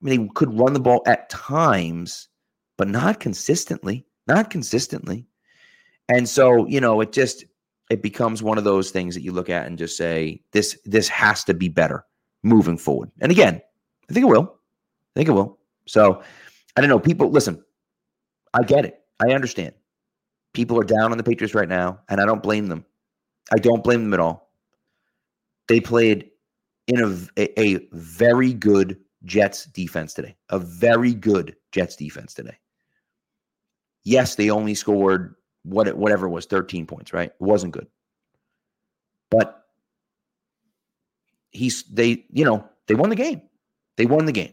mean, 0.00 0.26
they 0.26 0.28
could 0.34 0.58
run 0.58 0.72
the 0.72 0.80
ball 0.80 1.02
at 1.06 1.30
times, 1.30 2.28
but 2.76 2.88
not 2.88 3.20
consistently, 3.20 4.04
not 4.26 4.50
consistently. 4.50 5.26
And 6.08 6.28
so, 6.28 6.66
you 6.66 6.80
know, 6.80 7.00
it 7.00 7.12
just, 7.12 7.44
it 7.88 8.02
becomes 8.02 8.42
one 8.42 8.58
of 8.58 8.64
those 8.64 8.90
things 8.90 9.14
that 9.14 9.22
you 9.22 9.30
look 9.30 9.48
at 9.48 9.66
and 9.66 9.78
just 9.78 9.96
say, 9.96 10.42
this, 10.50 10.76
this 10.84 11.08
has 11.08 11.44
to 11.44 11.54
be 11.54 11.68
better 11.68 12.04
moving 12.42 12.76
forward. 12.76 13.10
And 13.20 13.30
again, 13.30 13.62
I 14.10 14.12
think 14.12 14.24
it 14.24 14.28
will. 14.28 14.58
I 15.14 15.20
think 15.20 15.28
it 15.28 15.32
will. 15.32 15.58
So 15.86 16.22
I 16.76 16.80
don't 16.80 16.90
know. 16.90 16.98
People, 16.98 17.30
listen, 17.30 17.62
I 18.52 18.64
get 18.64 18.84
it. 18.84 19.00
I 19.24 19.32
understand. 19.32 19.74
People 20.52 20.80
are 20.80 20.84
down 20.84 21.12
on 21.12 21.18
the 21.18 21.24
Patriots 21.24 21.54
right 21.54 21.68
now, 21.68 22.00
and 22.08 22.20
I 22.20 22.26
don't 22.26 22.42
blame 22.42 22.66
them. 22.66 22.84
I 23.52 23.58
don't 23.58 23.84
blame 23.84 24.02
them 24.02 24.14
at 24.14 24.20
all. 24.20 24.43
They 25.68 25.80
played 25.80 26.30
in 26.86 27.02
a, 27.02 27.40
a, 27.40 27.60
a 27.60 27.88
very 27.92 28.52
good 28.52 28.98
Jets 29.24 29.64
defense 29.66 30.14
today, 30.14 30.36
a 30.50 30.58
very 30.58 31.14
good 31.14 31.56
Jets 31.72 31.96
defense 31.96 32.34
today. 32.34 32.56
Yes, 34.04 34.34
they 34.34 34.50
only 34.50 34.74
scored 34.74 35.36
what 35.62 35.96
whatever 35.96 36.26
it 36.26 36.30
was, 36.30 36.46
13 36.46 36.86
points, 36.86 37.12
right? 37.12 37.30
It 37.30 37.36
wasn't 37.40 37.72
good. 37.72 37.86
But 39.30 39.64
he's 41.50 41.84
they, 41.84 42.26
you 42.30 42.44
know, 42.44 42.68
they 42.86 42.94
won 42.94 43.08
the 43.08 43.16
game. 43.16 43.42
They 43.96 44.06
won 44.06 44.26
the 44.26 44.32
game. 44.32 44.52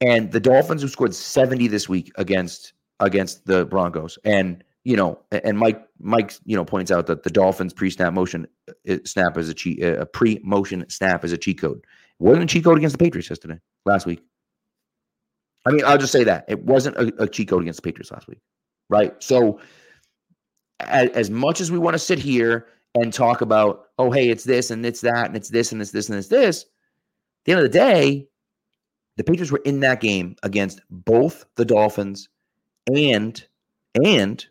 And 0.00 0.30
the 0.30 0.40
Dolphins 0.40 0.82
who 0.82 0.88
scored 0.88 1.14
70 1.14 1.68
this 1.68 1.88
week 1.88 2.10
against 2.16 2.72
against 3.00 3.44
the 3.46 3.66
Broncos. 3.66 4.18
And 4.24 4.64
you 4.86 4.96
know, 4.96 5.18
and 5.32 5.58
Mike 5.58 5.84
Mike 5.98 6.32
you 6.44 6.54
know 6.54 6.64
points 6.64 6.92
out 6.92 7.08
that 7.08 7.24
the 7.24 7.30
Dolphins 7.30 7.72
pre-snap 7.72 8.12
motion 8.12 8.46
uh, 8.88 8.98
snap 9.04 9.36
is 9.36 9.48
a 9.48 9.54
cheat 9.54 9.82
uh, 9.82 9.96
a 9.96 10.06
pre-motion 10.06 10.88
snap 10.88 11.24
is 11.24 11.32
a 11.32 11.36
cheat 11.36 11.60
code. 11.60 11.78
It 11.78 12.22
wasn't 12.22 12.44
a 12.44 12.46
cheat 12.46 12.62
code 12.62 12.78
against 12.78 12.96
the 12.96 13.04
Patriots 13.04 13.28
yesterday 13.28 13.58
last 13.84 14.06
week. 14.06 14.22
I 15.66 15.72
mean, 15.72 15.84
I'll 15.84 15.98
just 15.98 16.12
say 16.12 16.22
that 16.22 16.44
it 16.46 16.62
wasn't 16.62 16.96
a, 16.98 17.24
a 17.24 17.28
cheat 17.28 17.48
code 17.48 17.62
against 17.62 17.82
the 17.82 17.90
Patriots 17.90 18.12
last 18.12 18.28
week, 18.28 18.38
right? 18.88 19.12
So, 19.20 19.58
as, 20.78 21.10
as 21.10 21.30
much 21.30 21.60
as 21.60 21.72
we 21.72 21.78
want 21.78 21.94
to 21.94 21.98
sit 21.98 22.20
here 22.20 22.68
and 22.94 23.12
talk 23.12 23.40
about, 23.40 23.88
oh, 23.98 24.12
hey, 24.12 24.28
it's 24.28 24.44
this 24.44 24.70
and 24.70 24.86
it's 24.86 25.00
that 25.00 25.26
and 25.26 25.34
it's 25.34 25.48
this 25.48 25.72
and 25.72 25.82
it's 25.82 25.90
this 25.90 26.08
and 26.08 26.16
it's 26.16 26.28
this, 26.28 26.62
at 26.62 26.66
the 27.44 27.52
end 27.52 27.58
of 27.58 27.72
the 27.72 27.76
day, 27.76 28.28
the 29.16 29.24
Patriots 29.24 29.50
were 29.50 29.62
in 29.64 29.80
that 29.80 30.00
game 30.00 30.36
against 30.44 30.80
both 30.90 31.44
the 31.56 31.64
Dolphins 31.64 32.28
and 32.94 33.44
and 34.04 34.46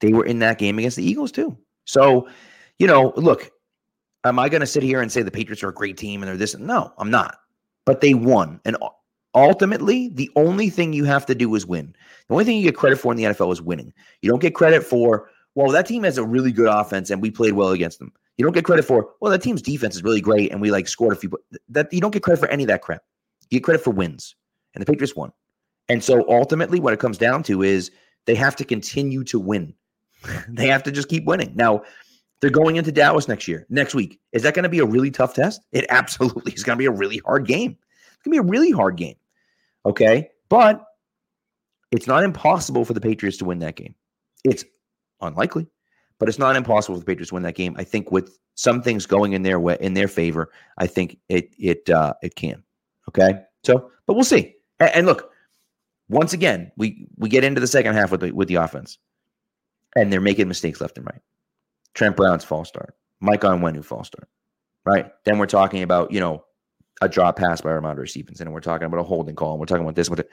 they 0.00 0.12
were 0.12 0.24
in 0.24 0.38
that 0.40 0.58
game 0.58 0.78
against 0.78 0.96
the 0.96 1.08
Eagles 1.08 1.32
too. 1.32 1.56
So, 1.84 2.28
you 2.78 2.86
know, 2.86 3.12
look, 3.16 3.50
am 4.24 4.38
I 4.38 4.48
going 4.48 4.60
to 4.60 4.66
sit 4.66 4.82
here 4.82 5.00
and 5.00 5.10
say 5.10 5.22
the 5.22 5.30
Patriots 5.30 5.62
are 5.62 5.68
a 5.68 5.74
great 5.74 5.96
team 5.96 6.22
and 6.22 6.28
they're 6.28 6.36
this? 6.36 6.56
No, 6.56 6.92
I'm 6.98 7.10
not. 7.10 7.38
But 7.84 8.00
they 8.00 8.14
won. 8.14 8.60
And 8.64 8.76
ultimately, 9.34 10.08
the 10.08 10.30
only 10.36 10.70
thing 10.70 10.92
you 10.92 11.04
have 11.04 11.26
to 11.26 11.34
do 11.34 11.54
is 11.54 11.66
win. 11.66 11.94
The 12.28 12.34
only 12.34 12.44
thing 12.44 12.56
you 12.56 12.64
get 12.64 12.76
credit 12.76 12.96
for 12.96 13.12
in 13.12 13.18
the 13.18 13.24
NFL 13.24 13.52
is 13.52 13.62
winning. 13.62 13.92
You 14.22 14.30
don't 14.30 14.42
get 14.42 14.54
credit 14.54 14.82
for, 14.82 15.30
well, 15.54 15.70
that 15.70 15.86
team 15.86 16.02
has 16.02 16.18
a 16.18 16.24
really 16.24 16.52
good 16.52 16.68
offense 16.68 17.10
and 17.10 17.22
we 17.22 17.30
played 17.30 17.52
well 17.52 17.70
against 17.70 17.98
them. 17.98 18.12
You 18.36 18.44
don't 18.44 18.52
get 18.52 18.64
credit 18.64 18.84
for, 18.84 19.08
well, 19.20 19.30
that 19.32 19.42
team's 19.42 19.62
defense 19.62 19.96
is 19.96 20.02
really 20.02 20.20
great 20.20 20.52
and 20.52 20.60
we 20.60 20.70
like 20.70 20.88
scored 20.88 21.14
a 21.14 21.16
few. 21.16 21.30
That 21.68 21.92
you 21.92 22.00
don't 22.00 22.10
get 22.10 22.22
credit 22.22 22.40
for 22.40 22.48
any 22.48 22.64
of 22.64 22.68
that 22.68 22.82
crap. 22.82 23.02
You 23.50 23.60
get 23.60 23.64
credit 23.64 23.82
for 23.82 23.90
wins, 23.90 24.34
and 24.74 24.82
the 24.82 24.86
Patriots 24.90 25.14
won. 25.14 25.32
And 25.88 26.02
so 26.02 26.24
ultimately, 26.28 26.80
what 26.80 26.92
it 26.92 26.98
comes 26.98 27.16
down 27.16 27.44
to 27.44 27.62
is 27.62 27.92
they 28.26 28.34
have 28.34 28.56
to 28.56 28.64
continue 28.64 29.22
to 29.24 29.38
win. 29.38 29.72
they 30.48 30.68
have 30.68 30.82
to 30.84 30.92
just 30.92 31.08
keep 31.08 31.24
winning. 31.24 31.52
Now, 31.54 31.82
they're 32.40 32.50
going 32.50 32.76
into 32.76 32.92
Dallas 32.92 33.28
next 33.28 33.48
year, 33.48 33.66
next 33.70 33.94
week. 33.94 34.20
Is 34.32 34.42
that 34.42 34.54
going 34.54 34.64
to 34.64 34.68
be 34.68 34.80
a 34.80 34.86
really 34.86 35.10
tough 35.10 35.34
test? 35.34 35.62
It 35.72 35.86
absolutely 35.90 36.52
is 36.52 36.64
going 36.64 36.76
to 36.76 36.80
be 36.80 36.86
a 36.86 36.90
really 36.90 37.18
hard 37.18 37.46
game. 37.46 37.76
It's 38.14 38.22
going 38.22 38.36
to 38.36 38.42
be 38.42 38.48
a 38.48 38.50
really 38.50 38.70
hard 38.70 38.96
game. 38.96 39.16
Okay. 39.84 40.30
But 40.48 40.84
it's 41.92 42.06
not 42.06 42.24
impossible 42.24 42.84
for 42.84 42.92
the 42.92 43.00
Patriots 43.00 43.38
to 43.38 43.44
win 43.44 43.58
that 43.60 43.76
game. 43.76 43.94
It's 44.44 44.64
unlikely, 45.20 45.66
but 46.18 46.28
it's 46.28 46.38
not 46.38 46.56
impossible 46.56 46.96
for 46.96 47.00
the 47.00 47.06
Patriots 47.06 47.30
to 47.30 47.34
win 47.34 47.42
that 47.44 47.54
game. 47.54 47.74
I 47.78 47.84
think 47.84 48.12
with 48.12 48.38
some 48.54 48.82
things 48.82 49.06
going 49.06 49.32
in 49.32 49.42
their 49.42 49.60
way 49.60 49.76
in 49.80 49.94
their 49.94 50.08
favor, 50.08 50.50
I 50.78 50.86
think 50.86 51.18
it 51.28 51.54
it 51.58 51.88
uh, 51.90 52.14
it 52.22 52.34
can. 52.36 52.62
Okay. 53.08 53.40
So, 53.64 53.90
but 54.06 54.14
we'll 54.14 54.24
see. 54.24 54.54
And, 54.78 54.90
and, 54.94 55.06
look, 55.06 55.32
once 56.08 56.32
again, 56.32 56.70
we 56.76 57.06
we 57.16 57.28
get 57.28 57.44
into 57.44 57.60
the 57.60 57.66
second 57.66 57.94
half 57.94 58.10
with 58.10 58.20
the 58.20 58.32
with 58.32 58.48
the 58.48 58.56
offense, 58.56 58.98
and 59.96 60.12
they're 60.12 60.20
making 60.20 60.46
mistakes 60.46 60.80
left 60.80 60.98
and 60.98 61.06
right. 61.06 61.20
Trent 61.94 62.16
Brown's 62.16 62.44
false 62.44 62.68
start. 62.68 62.94
Mike 63.20 63.40
Onwenu 63.40 63.84
false 63.84 64.06
start. 64.06 64.28
Right. 64.84 65.10
Then 65.24 65.38
we're 65.38 65.46
talking 65.46 65.82
about 65.82 66.12
you 66.12 66.20
know 66.20 66.44
a 67.00 67.08
drop 67.08 67.36
pass 67.36 67.60
by 67.60 67.70
Rhamondre 67.70 68.08
Stevenson, 68.08 68.46
and 68.46 68.54
we're 68.54 68.60
talking 68.60 68.86
about 68.86 69.00
a 69.00 69.02
holding 69.02 69.34
call, 69.34 69.52
and 69.52 69.60
we're 69.60 69.66
talking 69.66 69.82
about 69.82 69.96
this. 69.96 70.08
But 70.08 70.28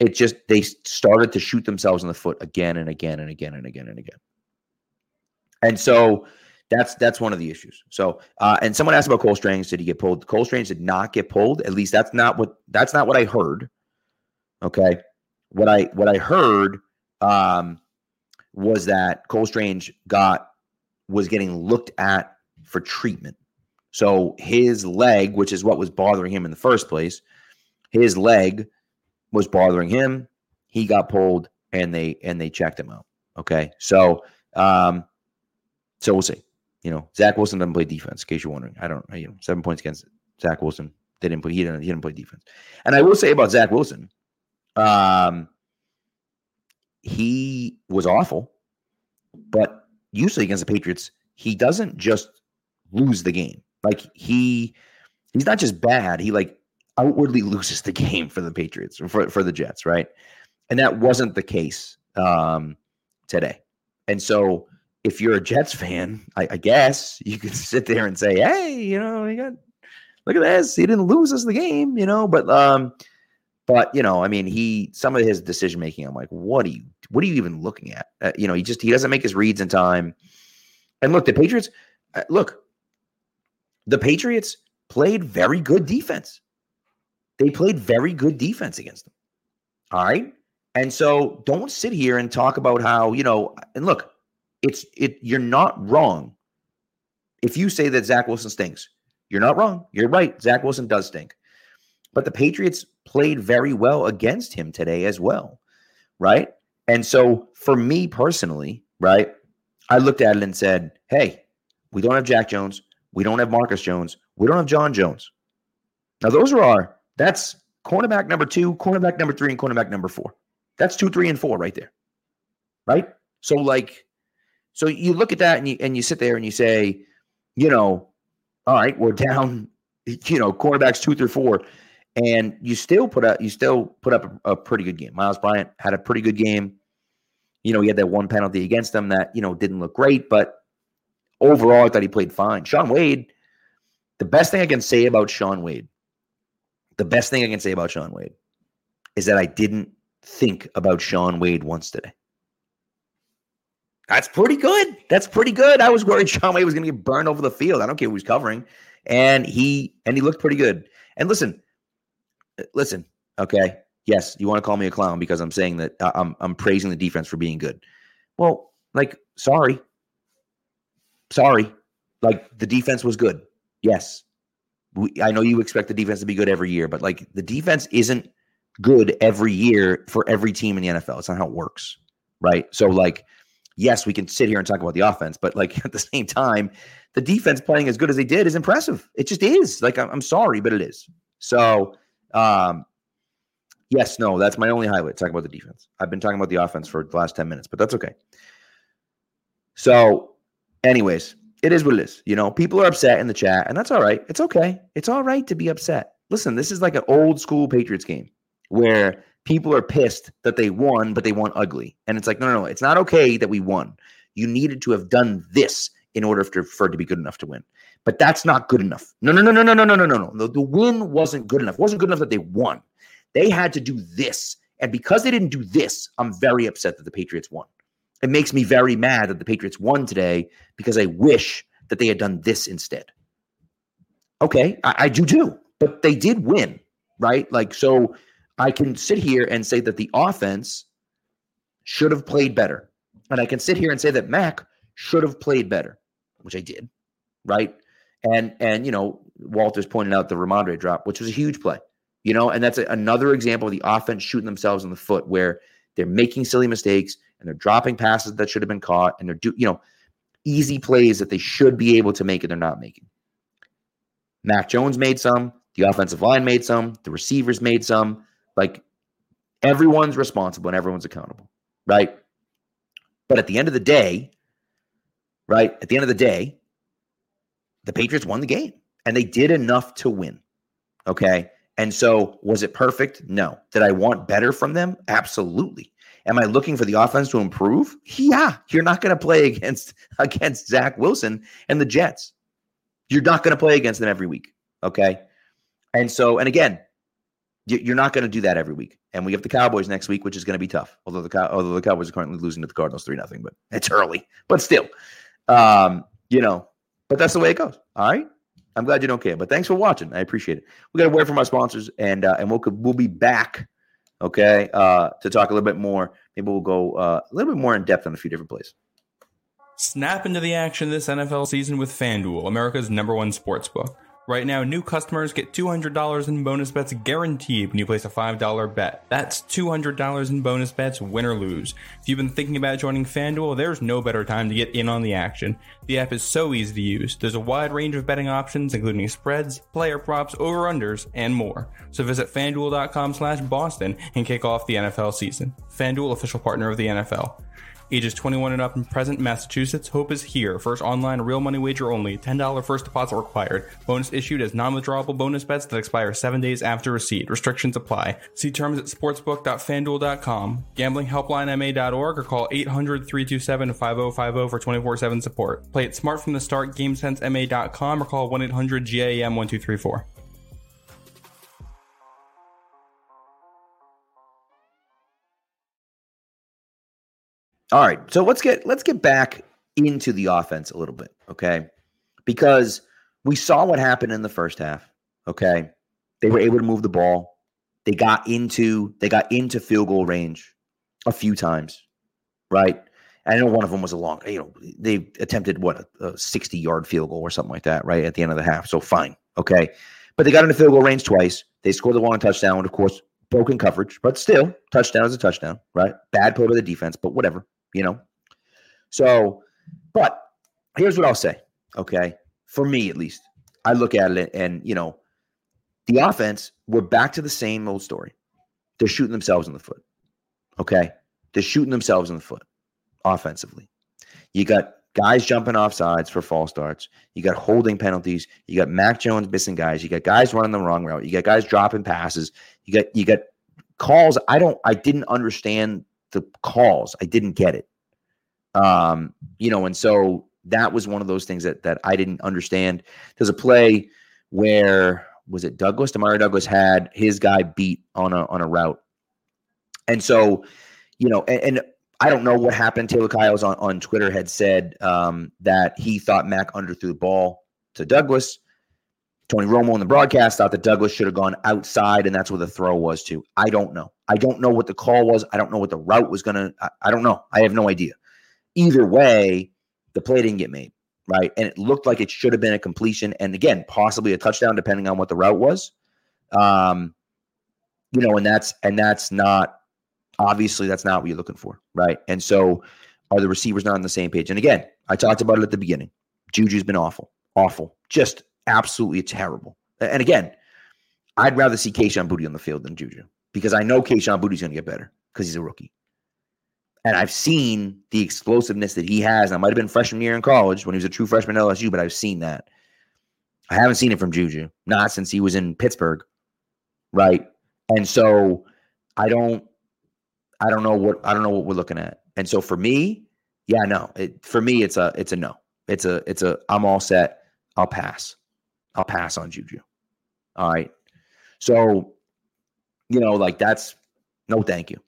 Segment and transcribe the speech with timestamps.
[0.00, 3.54] it just they started to shoot themselves in the foot again and again and again
[3.54, 4.18] and again and again.
[5.62, 6.26] And so
[6.70, 7.82] that's that's one of the issues.
[7.90, 9.68] So, uh, and someone asked about Cole Strange.
[9.68, 10.26] Did he get pulled?
[10.26, 11.62] Cole Strange did not get pulled.
[11.62, 13.68] At least that's not what that's not what I heard.
[14.62, 15.00] Okay,
[15.50, 16.78] what I what I heard
[17.20, 17.78] um,
[18.56, 20.50] was that Cole Strange got
[21.08, 23.36] was getting looked at for treatment.
[23.92, 27.22] So his leg, which is what was bothering him in the first place,
[27.90, 28.66] his leg
[29.32, 30.26] was bothering him.
[30.66, 33.06] He got pulled, and they and they checked him out.
[33.38, 35.04] Okay, so um,
[36.00, 36.42] so we'll see.
[36.82, 38.22] You know, Zach Wilson doesn't play defense.
[38.22, 39.04] In case you're wondering, I don't.
[39.12, 40.04] You know, seven points against
[40.40, 40.92] Zach Wilson.
[41.20, 41.52] They didn't play.
[41.52, 41.80] He didn't.
[41.80, 42.44] He didn't play defense.
[42.84, 44.10] And I will say about Zach Wilson,
[44.76, 45.48] um,
[47.06, 48.50] he was awful,
[49.50, 52.28] but usually against the Patriots, he doesn't just
[52.92, 53.62] lose the game.
[53.84, 54.74] Like he
[55.32, 56.58] he's not just bad, he like
[56.98, 60.08] outwardly loses the game for the Patriots for for the Jets, right?
[60.68, 62.76] And that wasn't the case um,
[63.28, 63.60] today.
[64.08, 64.66] And so
[65.04, 68.74] if you're a Jets fan, I, I, guess you could sit there and say, "Hey,
[68.74, 69.52] you know, he got
[70.26, 70.74] look at this.
[70.74, 72.92] He didn't lose us the game, you know." But um,
[73.66, 76.70] but you know, I mean, he some of his decision making, I'm like, what are
[76.70, 78.08] you, what are you even looking at?
[78.20, 80.14] Uh, you know, he just he doesn't make his reads in time.
[81.02, 81.68] And look, the Patriots,
[82.14, 82.62] uh, look,
[83.86, 84.56] the Patriots
[84.88, 86.40] played very good defense.
[87.38, 89.14] They played very good defense against them.
[89.92, 90.32] All right.
[90.74, 94.12] And so don't sit here and talk about how, you know, and look,
[94.62, 96.34] it's it you're not wrong.
[97.42, 98.88] If you say that Zach Wilson stinks,
[99.28, 99.86] you're not wrong.
[99.92, 100.40] You're right.
[100.40, 101.34] Zach Wilson does stink.
[102.16, 105.60] But the Patriots played very well against him today as well.
[106.18, 106.48] Right.
[106.88, 109.34] And so for me personally, right,
[109.90, 111.42] I looked at it and said, hey,
[111.92, 112.80] we don't have Jack Jones.
[113.12, 114.16] We don't have Marcus Jones.
[114.36, 115.30] We don't have John Jones.
[116.22, 117.54] Now, those are our, that's
[117.84, 120.34] cornerback number two, cornerback number three, and cornerback number four.
[120.78, 121.92] That's two, three, and four right there.
[122.86, 123.10] Right?
[123.42, 124.06] So, like,
[124.72, 127.02] so you look at that and you and you sit there and you say,
[127.56, 128.08] you know,
[128.66, 129.68] all right, we're down,
[130.06, 131.60] you know, cornerbacks two through four,
[132.16, 135.14] and you still put up you still put up a, a pretty good game.
[135.14, 136.74] Miles Bryant had a pretty good game.
[137.62, 140.28] You know, he had that one penalty against him that you know didn't look great,
[140.28, 140.54] but
[141.40, 142.64] overall, I thought he played fine.
[142.64, 143.32] Shaun Wade,
[144.18, 145.88] the best thing I can say about Shaun Wade,
[146.96, 148.32] the best thing I can say about Shaun Wade
[149.16, 149.90] is that I didn't
[150.22, 152.12] think about Shaun Wade once today.
[154.08, 154.96] That's pretty good.
[155.10, 155.80] That's pretty good.
[155.80, 157.82] I was worried Shaun Wade was going to get burned over the field.
[157.82, 158.64] I don't care who he's covering,
[159.06, 160.88] and he and he looked pretty good.
[161.16, 161.60] And listen,
[162.74, 163.04] listen,
[163.38, 166.36] okay, yes, you want to call me a clown because I'm saying that uh, I'm
[166.40, 167.80] I'm praising the defense for being good.
[168.38, 169.78] Well, like, sorry,
[171.30, 171.72] sorry,
[172.22, 173.42] like the defense was good.
[173.82, 174.22] Yes,
[174.94, 177.42] we, I know you expect the defense to be good every year, but like the
[177.42, 178.28] defense isn't
[178.80, 181.18] good every year for every team in the NFL.
[181.18, 181.96] It's not how it works,
[182.40, 182.66] right?
[182.72, 183.24] So like,
[183.76, 186.26] yes, we can sit here and talk about the offense, but like at the same
[186.26, 186.70] time,
[187.14, 189.08] the defense playing as good as they did is impressive.
[189.14, 189.82] It just is.
[189.82, 191.08] Like I'm, I'm sorry, but it is.
[191.38, 191.94] So
[192.36, 192.84] um,
[193.90, 195.16] yes, no, that's my only highlight.
[195.16, 195.88] Talk about the defense.
[195.98, 198.14] I've been talking about the offense for the last 10 minutes, but that's okay.
[199.74, 200.34] So,
[200.84, 202.22] anyways, it is what it is.
[202.26, 204.22] You know, people are upset in the chat, and that's all right.
[204.28, 204.80] It's okay.
[204.94, 206.12] It's all right to be upset.
[206.28, 208.28] Listen, this is like an old school Patriots game
[208.68, 211.96] where people are pissed that they won, but they won ugly.
[212.06, 213.96] And it's like, no, no, no, it's not okay that we won.
[214.34, 217.38] You needed to have done this in order for, for it to be good enough
[217.38, 217.62] to win.
[218.06, 219.12] But that's not good enough.
[219.20, 220.30] No, no, no, no, no, no, no, no, no.
[220.34, 221.74] The, the win wasn't good enough.
[221.74, 222.80] It wasn't good enough that they won.
[223.34, 224.56] They had to do this.
[224.78, 227.66] And because they didn't do this, I'm very upset that the Patriots won.
[228.22, 232.06] It makes me very mad that the Patriots won today because I wish that they
[232.06, 233.06] had done this instead.
[234.40, 235.58] Okay, I, I do too.
[235.80, 236.78] But they did win,
[237.18, 237.50] right?
[237.52, 238.14] Like, so
[238.58, 240.84] I can sit here and say that the offense
[241.82, 242.88] should have played better.
[243.30, 244.64] And I can sit here and say that Mac
[244.94, 245.98] should have played better,
[246.42, 246.88] which I did,
[247.44, 247.74] right?
[248.32, 251.78] And and you know, Walter's pointed out the Rhamondre drop, which was a huge play.
[252.24, 255.28] You know, and that's a, another example of the offense shooting themselves in the foot
[255.28, 255.60] where
[255.94, 259.36] they're making silly mistakes and they're dropping passes that should have been caught and they're
[259.36, 259.80] do you know
[260.44, 263.04] easy plays that they should be able to make and they're not making.
[264.44, 268.24] Mac Jones made some, the offensive line made some, the receivers made some.
[268.56, 268.82] Like
[269.62, 271.50] everyone's responsible and everyone's accountable,
[271.86, 272.16] right?
[273.28, 274.30] But at the end of the day,
[275.48, 275.76] right?
[275.82, 276.58] At the end of the day,
[277.86, 278.72] the Patriots won the game
[279.06, 280.38] and they did enough to win.
[281.06, 281.50] Okay.
[281.78, 283.22] And so was it perfect?
[283.28, 283.58] No.
[283.72, 284.96] Did I want better from them?
[285.08, 285.92] Absolutely.
[286.26, 287.96] Am I looking for the offense to improve?
[288.04, 288.56] Yeah.
[288.68, 292.32] You're not going to play against against Zach Wilson and the Jets.
[293.08, 294.52] You're not going to play against them every week.
[294.82, 295.20] Okay.
[295.94, 296.80] And so, and again,
[297.66, 298.98] you're not going to do that every week.
[299.12, 300.96] And we have the Cowboys next week, which is going to be tough.
[301.06, 303.90] Although the although the Cowboys are currently losing to the Cardinals three nothing, but it's
[303.90, 304.26] early.
[304.48, 304.88] But still,
[305.48, 306.68] um, you know,
[307.08, 307.78] but that's the way it goes.
[307.94, 308.26] All right.
[308.76, 309.36] I'm glad you don't care.
[309.36, 310.12] But thanks for watching.
[310.12, 310.64] I appreciate it.
[310.92, 313.68] We got a word from our sponsors, and uh, and we'll we'll be back.
[314.22, 316.12] Okay, uh, to talk a little bit more.
[316.36, 318.74] Maybe we'll go uh, a little bit more in depth on a few different plays.
[319.76, 323.94] Snap into the action this NFL season with FanDuel, America's number one sports book.
[324.28, 328.74] Right now, new customers get $200 in bonus bets guaranteed when you place a $5
[328.74, 329.04] bet.
[329.08, 331.76] That's $200 in bonus bets, win or lose.
[332.02, 335.02] If you've been thinking about joining FanDuel, there's no better time to get in on
[335.02, 335.56] the action.
[335.86, 337.14] The app is so easy to use.
[337.14, 341.68] There's a wide range of betting options, including spreads, player props, over-unders, and more.
[341.92, 345.54] So visit FanDuel.com slash Boston and kick off the NFL season.
[345.70, 347.40] FanDuel, official partner of the NFL.
[347.92, 349.88] Ages 21 and up and present, Massachusetts.
[349.88, 350.58] Hope is here.
[350.58, 352.18] First online, real money wager only.
[352.18, 353.70] $10 first deposit required.
[353.86, 357.30] Bonus issued as non-withdrawable bonus bets that expire seven days after receipt.
[357.30, 358.18] Restrictions apply.
[358.34, 360.64] See terms at sportsbook.fanduel.com.
[360.74, 365.70] Gamblinghelplinema.org or call 800-327-5050 for 24-7 support.
[365.72, 366.74] Play it smart from the start.
[366.74, 370.15] GameSenseMA.com or call 1-800-GAM-1234.
[377.72, 377.98] All right.
[378.12, 379.42] So let's get let's get back
[379.76, 381.66] into the offense a little bit, okay?
[382.24, 382.80] Because
[383.24, 384.88] we saw what happened in the first half,
[385.26, 385.70] okay?
[386.22, 387.38] They were able to move the ball.
[387.84, 390.54] They got into they got into field goal range
[391.06, 391.82] a few times,
[392.50, 392.82] right?
[393.26, 396.18] I know one of them was a long, you know, they attempted what a, a
[396.18, 398.04] 60 yard field goal or something like that, right?
[398.04, 398.68] At the end of the half.
[398.68, 399.16] So fine.
[399.36, 399.68] Okay.
[400.16, 401.42] But they got into field goal range twice.
[401.62, 405.18] They scored the long touchdown, and of course, broken coverage, but still, touchdown is a
[405.18, 405.92] touchdown, right?
[406.12, 408.00] Bad play by the defense, but whatever you know?
[408.90, 409.42] So,
[409.92, 410.20] but
[410.76, 411.36] here's what I'll say,
[411.76, 412.14] okay?
[412.46, 413.22] For me, at least,
[413.64, 414.98] I look at it and, you know,
[415.86, 418.14] the offense, we're back to the same old story.
[418.78, 419.82] They're shooting themselves in the foot,
[420.58, 420.90] okay?
[421.32, 422.42] They're shooting themselves in the foot
[423.04, 423.68] offensively.
[424.34, 426.88] You got guys jumping off sides for false starts.
[427.14, 428.26] You got holding penalties.
[428.46, 429.82] You got Mac Jones missing guys.
[429.82, 431.04] You got guys running the wrong route.
[431.04, 432.32] You got guys dropping passes.
[432.64, 433.20] You got you got
[433.78, 434.18] calls.
[434.28, 434.58] I don't.
[434.64, 435.84] I didn't understand
[436.16, 436.96] the calls.
[437.00, 437.68] I didn't get it.
[438.54, 442.20] Um, you know, and so that was one of those things that that I didn't
[442.22, 442.82] understand.
[443.16, 443.90] There's a play
[444.30, 445.92] where was it Douglas?
[445.92, 448.80] Demario Douglas had his guy beat on a on a route.
[449.88, 450.44] And so,
[450.98, 451.60] you know, and, and
[452.00, 452.88] I don't know what happened.
[452.88, 457.44] Taylor Kyles on, on Twitter had said um, that he thought Mac underthrew the ball
[457.74, 458.38] to Douglas.
[459.28, 462.38] Tony Romo in the broadcast thought that Douglas should have gone outside, and that's where
[462.38, 463.24] the throw was to.
[463.36, 463.92] I don't know.
[464.08, 465.24] I don't know what the call was.
[465.32, 466.54] I don't know what the route was going to.
[466.82, 467.24] I don't know.
[467.32, 467.94] I have no idea.
[468.54, 469.50] Either way,
[469.94, 470.72] the play didn't get made,
[471.08, 471.32] right?
[471.36, 474.54] And it looked like it should have been a completion, and again, possibly a touchdown,
[474.54, 475.72] depending on what the route was.
[476.30, 476.94] Um,
[477.92, 479.60] you know, and that's and that's not
[480.18, 481.98] obviously that's not what you're looking for, right?
[482.06, 482.62] And so,
[483.10, 484.30] are the receivers not on the same page?
[484.30, 485.90] And again, I talked about it at the beginning.
[486.32, 489.56] Juju's been awful, awful, just absolutely terrible.
[489.80, 490.32] And again,
[491.16, 494.40] I'd rather see Kayshon Boutte on the field than Juju because I know Kayshon Boutte's
[494.40, 495.72] going to get better because he's a rookie.
[496.84, 499.32] And I've seen the explosiveness that he has.
[499.32, 501.42] I might have been freshman year in college when he was a true freshman at
[501.42, 502.48] LSU, but I've seen that.
[503.50, 506.02] I haven't seen it from Juju, not since he was in Pittsburgh,
[506.92, 507.28] right?
[507.70, 508.44] And so
[508.96, 509.44] I don't,
[510.40, 512.02] I don't know what I don't know what we're looking at.
[512.16, 513.04] And so for me,
[513.46, 515.34] yeah, no, it, for me it's a it's a no.
[515.68, 517.22] It's a it's a I'm all set.
[517.56, 518.16] I'll pass.
[518.76, 519.58] I'll pass on Juju.
[520.36, 520.70] All right.
[521.38, 521.94] So,
[522.88, 523.74] you know, like that's
[524.28, 524.80] no thank you.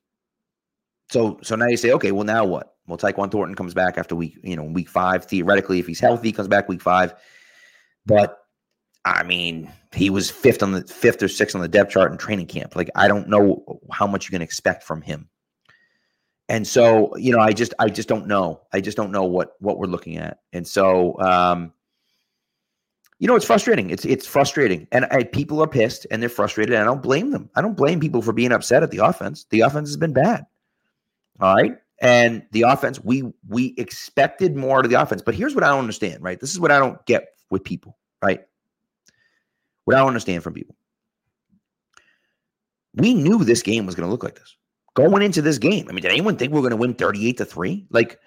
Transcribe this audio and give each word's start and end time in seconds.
So 1.11 1.39
so 1.43 1.57
now 1.57 1.67
you 1.67 1.77
say, 1.77 1.93
okay, 1.93 2.13
well, 2.13 2.25
now 2.25 2.45
what? 2.45 2.75
Well, 2.87 2.99
Tyquan 2.99 3.31
Thornton 3.31 3.55
comes 3.55 3.75
back 3.75 3.99
after 3.99 4.15
week, 4.15 4.39
you 4.43 4.57
know, 4.57 4.65
week 4.65 4.89
five. 4.89 5.25
Theoretically, 5.25 5.79
if 5.79 5.87
he's 5.87 6.01
healthy, 6.01 6.29
he 6.29 6.33
comes 6.33 6.49
back 6.49 6.69
week 6.69 6.83
five. 6.83 7.15
But 8.07 8.39
I 9.05 9.23
mean, 9.23 9.71
he 9.95 10.11
was 10.11 10.31
fifth 10.31 10.63
on 10.63 10.73
the 10.73 10.83
fifth 10.83 11.23
or 11.23 11.29
sixth 11.29 11.55
on 11.55 11.63
the 11.63 11.69
depth 11.69 11.93
chart 11.93 12.13
in 12.13 12.19
training 12.19 12.47
camp. 12.47 12.77
Like, 12.77 12.91
I 12.95 13.09
don't 13.09 13.29
know 13.29 13.81
how 13.93 14.07
much 14.07 14.27
you 14.27 14.31
can 14.31 14.43
expect 14.43 14.83
from 14.83 15.03
him. 15.03 15.29
And 16.51 16.67
so, 16.67 17.15
you 17.17 17.33
know, 17.33 17.41
I 17.41 17.53
just 17.53 17.75
I 17.79 17.89
just 17.89 18.09
don't 18.09 18.27
know. 18.27 18.63
I 18.73 18.81
just 18.81 18.97
don't 18.97 19.13
know 19.13 19.25
what 19.25 19.55
what 19.61 19.79
we're 19.79 19.87
looking 19.87 20.17
at. 20.17 20.41
And 20.53 20.67
so 20.67 21.19
um 21.21 21.73
you 23.19 23.27
know, 23.27 23.35
it's 23.35 23.45
frustrating. 23.45 23.91
It's 23.91 24.05
it's 24.05 24.27
frustrating, 24.27 24.87
and 24.93 25.07
I, 25.11 25.25
people 25.25 25.61
are 25.63 25.67
pissed 25.67 26.07
and 26.11 26.23
they're 26.23 26.29
frustrated. 26.29 26.75
And 26.75 26.83
I 26.83 26.87
don't 26.87 27.03
blame 27.03 27.31
them. 27.31 27.51
I 27.57 27.63
don't 27.63 27.77
blame 27.77 27.99
people 27.99 28.23
for 28.23 28.33
being 28.33 28.53
upset 28.53 28.83
at 28.83 28.91
the 28.91 28.99
offense. 28.99 29.47
The 29.51 29.61
offense 29.61 29.89
has 29.89 29.97
been 29.97 30.13
bad. 30.13 30.45
All 31.41 31.55
right, 31.55 31.77
and 32.01 32.45
the 32.53 32.63
offense 32.63 33.03
we 33.03 33.25
we 33.49 33.75
expected 33.77 34.57
more 34.57 34.81
of 34.81 34.89
the 34.89 35.01
offense. 35.01 35.23
But 35.23 35.35
here's 35.35 35.55
what 35.55 35.65
I 35.65 35.69
don't 35.69 35.81
understand. 35.81 36.23
Right, 36.23 36.39
this 36.39 36.53
is 36.53 36.61
what 36.61 36.71
I 36.71 36.79
don't 36.79 37.05
get 37.07 37.29
with 37.51 37.65
people. 37.65 37.99
Right, 38.23 38.45
what 39.85 39.97
I 39.97 40.01
don't 40.01 40.09
understand 40.09 40.45
from 40.45 40.55
people. 40.55 40.77
We 42.95 43.15
knew 43.15 43.45
this 43.45 43.63
game 43.63 43.87
was 43.87 43.95
going 43.95 44.07
to 44.07 44.11
look 44.11 44.25
like 44.25 44.37
this 44.37 44.57
going 44.95 45.23
into 45.23 45.41
this 45.41 45.59
game. 45.59 45.87
I 45.89 45.93
mean, 45.93 46.03
did 46.03 46.11
anyone 46.11 46.37
think 46.37 46.53
we 46.53 46.57
were 46.57 46.69
going 46.69 46.71
to 46.71 46.77
win 46.77 46.95
38 46.95 47.37
to 47.37 47.45
3? 47.45 47.87
Like 47.91 48.19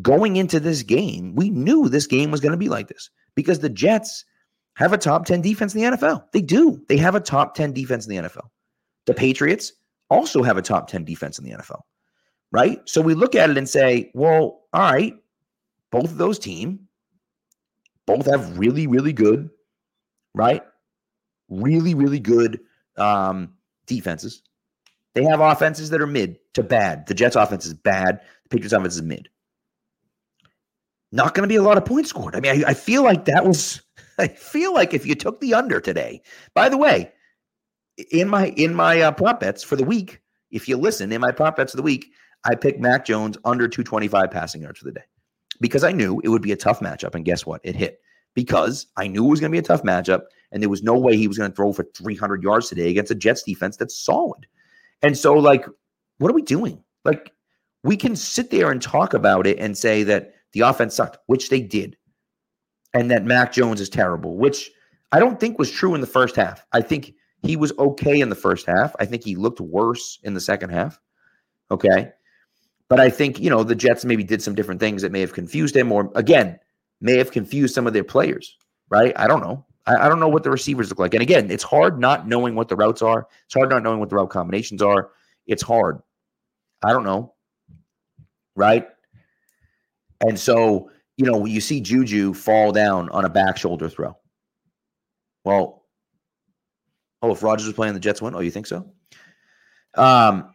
going 0.00 0.36
into 0.36 0.60
this 0.60 0.84
game, 0.84 1.34
we 1.34 1.50
knew 1.50 1.88
this 1.88 2.06
game 2.06 2.30
was 2.30 2.40
going 2.40 2.52
to 2.52 2.58
be 2.58 2.68
like 2.68 2.86
this 2.86 3.10
because 3.34 3.58
the 3.58 3.68
Jets 3.68 4.24
have 4.76 4.92
a 4.92 4.98
top 4.98 5.24
10 5.24 5.40
defense 5.40 5.74
in 5.74 5.82
the 5.82 5.96
NFL. 5.96 6.24
They 6.32 6.40
do. 6.40 6.82
They 6.88 6.96
have 6.96 7.14
a 7.14 7.20
top 7.20 7.54
10 7.54 7.72
defense 7.72 8.06
in 8.06 8.16
the 8.16 8.28
NFL. 8.28 8.48
The 9.06 9.14
Patriots 9.14 9.72
also 10.10 10.42
have 10.42 10.56
a 10.56 10.62
top 10.62 10.88
10 10.88 11.04
defense 11.04 11.38
in 11.38 11.44
the 11.44 11.52
NFL. 11.52 11.80
Right? 12.52 12.80
So 12.88 13.00
we 13.00 13.14
look 13.14 13.34
at 13.34 13.50
it 13.50 13.58
and 13.58 13.68
say, 13.68 14.10
well, 14.14 14.62
all 14.72 14.92
right, 14.92 15.14
both 15.90 16.10
of 16.10 16.18
those 16.18 16.38
teams 16.38 16.80
both 18.06 18.26
have 18.26 18.58
really, 18.58 18.86
really 18.86 19.12
good, 19.12 19.50
right? 20.34 20.62
Really, 21.48 21.94
really 21.94 22.20
good 22.20 22.60
um, 22.96 23.54
defenses. 23.86 24.42
They 25.14 25.24
have 25.24 25.40
offenses 25.40 25.90
that 25.90 26.00
are 26.00 26.06
mid 26.06 26.38
to 26.54 26.62
bad. 26.62 27.06
The 27.06 27.14
Jets 27.14 27.36
offense 27.36 27.66
is 27.66 27.74
bad. 27.74 28.20
The 28.44 28.48
Patriots 28.50 28.72
offense 28.72 28.96
is 28.96 29.02
mid 29.02 29.28
not 31.14 31.32
going 31.32 31.44
to 31.44 31.48
be 31.48 31.56
a 31.56 31.62
lot 31.62 31.78
of 31.78 31.84
points 31.84 32.10
scored. 32.10 32.34
I 32.34 32.40
mean, 32.40 32.64
I, 32.64 32.70
I, 32.70 32.74
feel 32.74 33.04
like 33.04 33.24
that 33.26 33.46
was. 33.46 33.80
I 34.18 34.26
feel 34.28 34.74
like 34.74 34.92
if 34.92 35.06
you 35.06 35.14
took 35.14 35.40
the 35.40 35.54
under 35.54 35.80
today. 35.80 36.20
By 36.54 36.68
the 36.68 36.76
way, 36.76 37.12
in 38.10 38.28
my 38.28 38.48
in 38.48 38.74
my 38.74 39.00
uh, 39.00 39.12
prop 39.12 39.40
bets 39.40 39.62
for 39.62 39.76
the 39.76 39.84
week, 39.84 40.20
if 40.50 40.68
you 40.68 40.76
listen 40.76 41.12
in 41.12 41.20
my 41.20 41.30
prop 41.30 41.56
bets 41.56 41.72
of 41.72 41.78
the 41.78 41.84
week, 41.84 42.06
I 42.44 42.56
picked 42.56 42.80
Mac 42.80 43.04
Jones 43.04 43.38
under 43.44 43.68
225 43.68 44.30
passing 44.30 44.62
yards 44.62 44.80
for 44.80 44.86
the 44.86 44.92
day 44.92 45.04
because 45.60 45.84
I 45.84 45.92
knew 45.92 46.20
it 46.24 46.28
would 46.28 46.42
be 46.42 46.52
a 46.52 46.56
tough 46.56 46.80
matchup. 46.80 47.14
And 47.14 47.24
guess 47.24 47.46
what? 47.46 47.60
It 47.62 47.76
hit 47.76 48.00
because 48.34 48.88
I 48.96 49.06
knew 49.06 49.24
it 49.24 49.30
was 49.30 49.40
going 49.40 49.52
to 49.52 49.54
be 49.54 49.60
a 49.60 49.62
tough 49.62 49.84
matchup, 49.84 50.22
and 50.50 50.60
there 50.60 50.70
was 50.70 50.82
no 50.82 50.98
way 50.98 51.16
he 51.16 51.28
was 51.28 51.38
going 51.38 51.50
to 51.50 51.54
throw 51.54 51.72
for 51.72 51.86
300 51.94 52.42
yards 52.42 52.68
today 52.68 52.90
against 52.90 53.12
a 53.12 53.14
Jets 53.14 53.44
defense 53.44 53.76
that's 53.76 53.96
solid. 53.96 54.46
And 55.02 55.16
so, 55.16 55.34
like, 55.34 55.64
what 56.18 56.30
are 56.30 56.34
we 56.34 56.42
doing? 56.42 56.82
Like, 57.04 57.30
we 57.84 57.96
can 57.96 58.16
sit 58.16 58.50
there 58.50 58.72
and 58.72 58.82
talk 58.82 59.14
about 59.14 59.46
it 59.46 59.58
and 59.58 59.78
say 59.78 60.02
that 60.04 60.33
the 60.54 60.60
offense 60.60 60.94
sucked, 60.94 61.18
which 61.26 61.50
they 61.50 61.60
did, 61.60 61.96
and 62.94 63.10
that 63.10 63.24
Mac 63.24 63.52
Jones 63.52 63.80
is 63.80 63.88
terrible, 63.88 64.36
which 64.36 64.70
I 65.12 65.18
don't 65.18 65.38
think 65.38 65.58
was 65.58 65.70
true 65.70 65.94
in 65.94 66.00
the 66.00 66.06
first 66.06 66.34
half. 66.34 66.64
I 66.72 66.80
think 66.80 67.14
he 67.42 67.56
was 67.56 67.72
okay 67.78 68.20
in 68.20 68.30
the 68.30 68.34
first 68.34 68.66
half. 68.66 68.96
I 68.98 69.04
think 69.04 69.22
he 69.22 69.36
looked 69.36 69.60
worse 69.60 70.18
in 70.22 70.34
the 70.34 70.40
second 70.40 70.70
half. 70.70 70.98
Okay. 71.70 72.10
But 72.88 73.00
I 73.00 73.10
think, 73.10 73.40
you 73.40 73.50
know, 73.50 73.62
the 73.62 73.74
Jets 73.74 74.04
maybe 74.04 74.24
did 74.24 74.42
some 74.42 74.54
different 74.54 74.80
things 74.80 75.02
that 75.02 75.12
may 75.12 75.20
have 75.20 75.32
confused 75.32 75.76
him 75.76 75.92
or, 75.92 76.10
again, 76.14 76.58
may 77.00 77.16
have 77.18 77.32
confused 77.32 77.74
some 77.74 77.86
of 77.86 77.92
their 77.92 78.04
players, 78.04 78.56
right? 78.88 79.12
I 79.16 79.26
don't 79.26 79.40
know. 79.40 79.64
I, 79.86 80.06
I, 80.06 80.08
don't 80.08 80.20
know 80.20 80.28
what 80.28 80.42
the 80.42 80.50
receivers 80.50 80.88
look 80.90 80.98
like. 80.98 81.14
And 81.14 81.22
again, 81.22 81.50
it's 81.50 81.62
hard 81.62 81.98
not 81.98 82.26
knowing 82.26 82.54
what 82.54 82.68
the 82.68 82.76
routes 82.76 83.02
are. 83.02 83.26
It's 83.46 83.54
hard 83.54 83.70
not 83.70 83.82
knowing 83.82 84.00
what 84.00 84.10
the 84.10 84.16
route 84.16 84.30
combinations 84.30 84.82
are. 84.82 85.10
It's 85.46 85.62
hard. 85.62 86.00
I 86.84 86.92
don't 86.92 87.04
know. 87.04 87.34
Right. 88.56 88.88
And 90.26 90.38
so, 90.38 90.90
you 91.16 91.26
know, 91.26 91.44
you 91.44 91.60
see 91.60 91.80
Juju 91.80 92.32
fall 92.32 92.72
down 92.72 93.10
on 93.10 93.24
a 93.24 93.28
back 93.28 93.58
shoulder 93.58 93.88
throw. 93.88 94.16
Well, 95.44 95.84
oh, 97.22 97.32
if 97.32 97.42
Rodgers 97.42 97.66
was 97.66 97.74
playing 97.74 97.94
the 97.94 98.00
Jets 98.00 98.22
win, 98.22 98.34
oh, 98.34 98.40
you 98.40 98.50
think 98.50 98.66
so? 98.66 98.90
Um, 99.94 100.50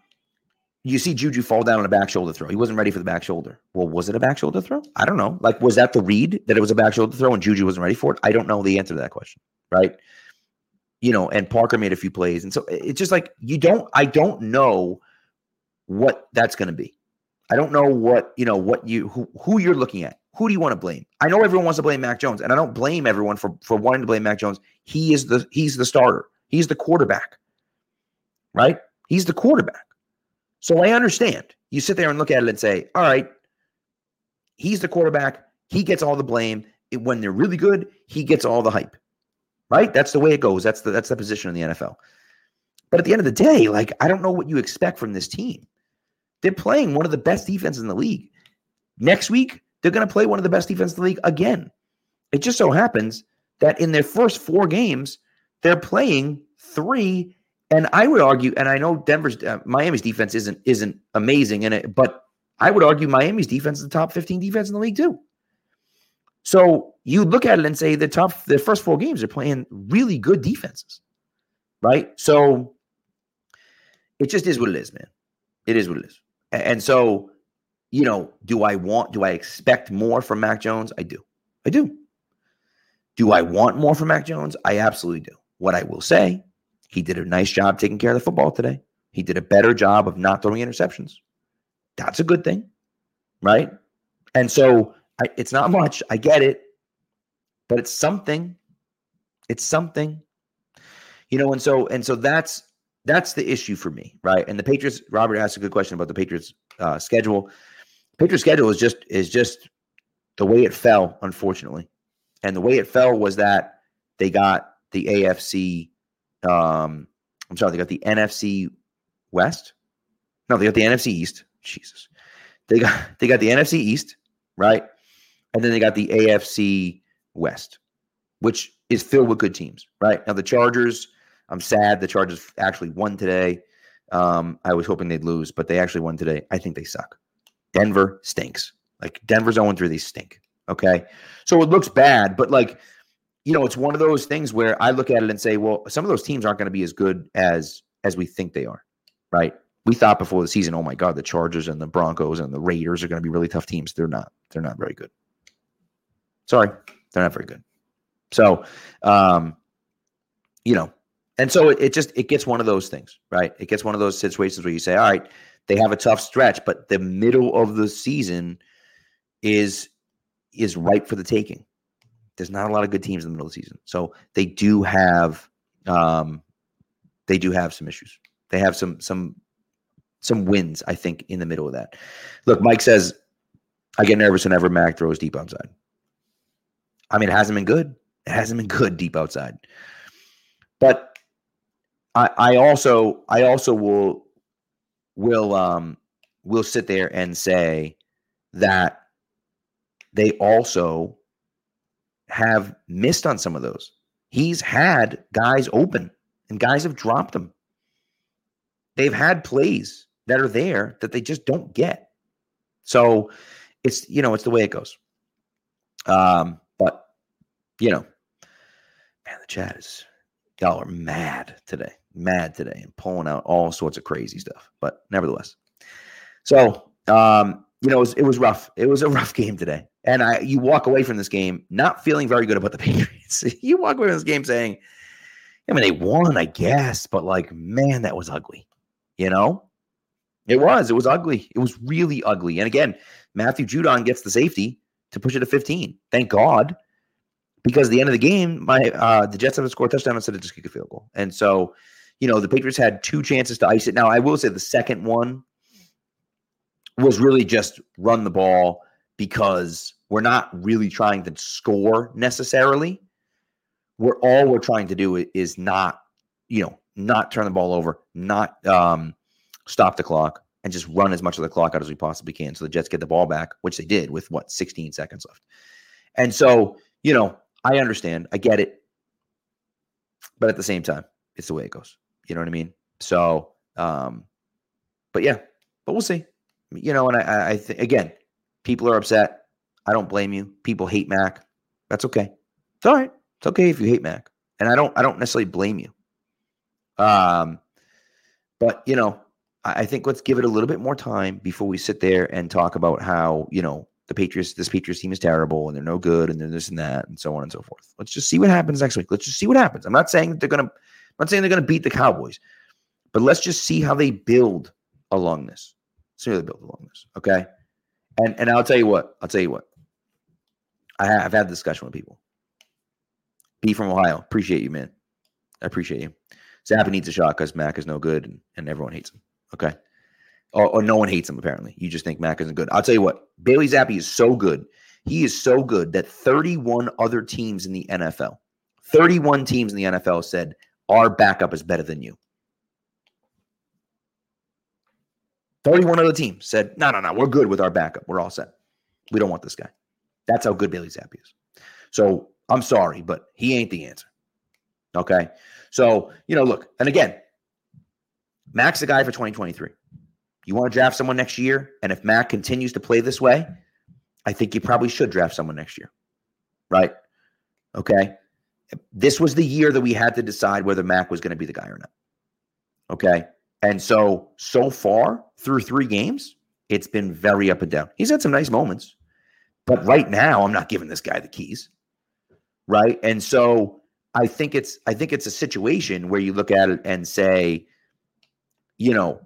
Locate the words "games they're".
54.68-55.80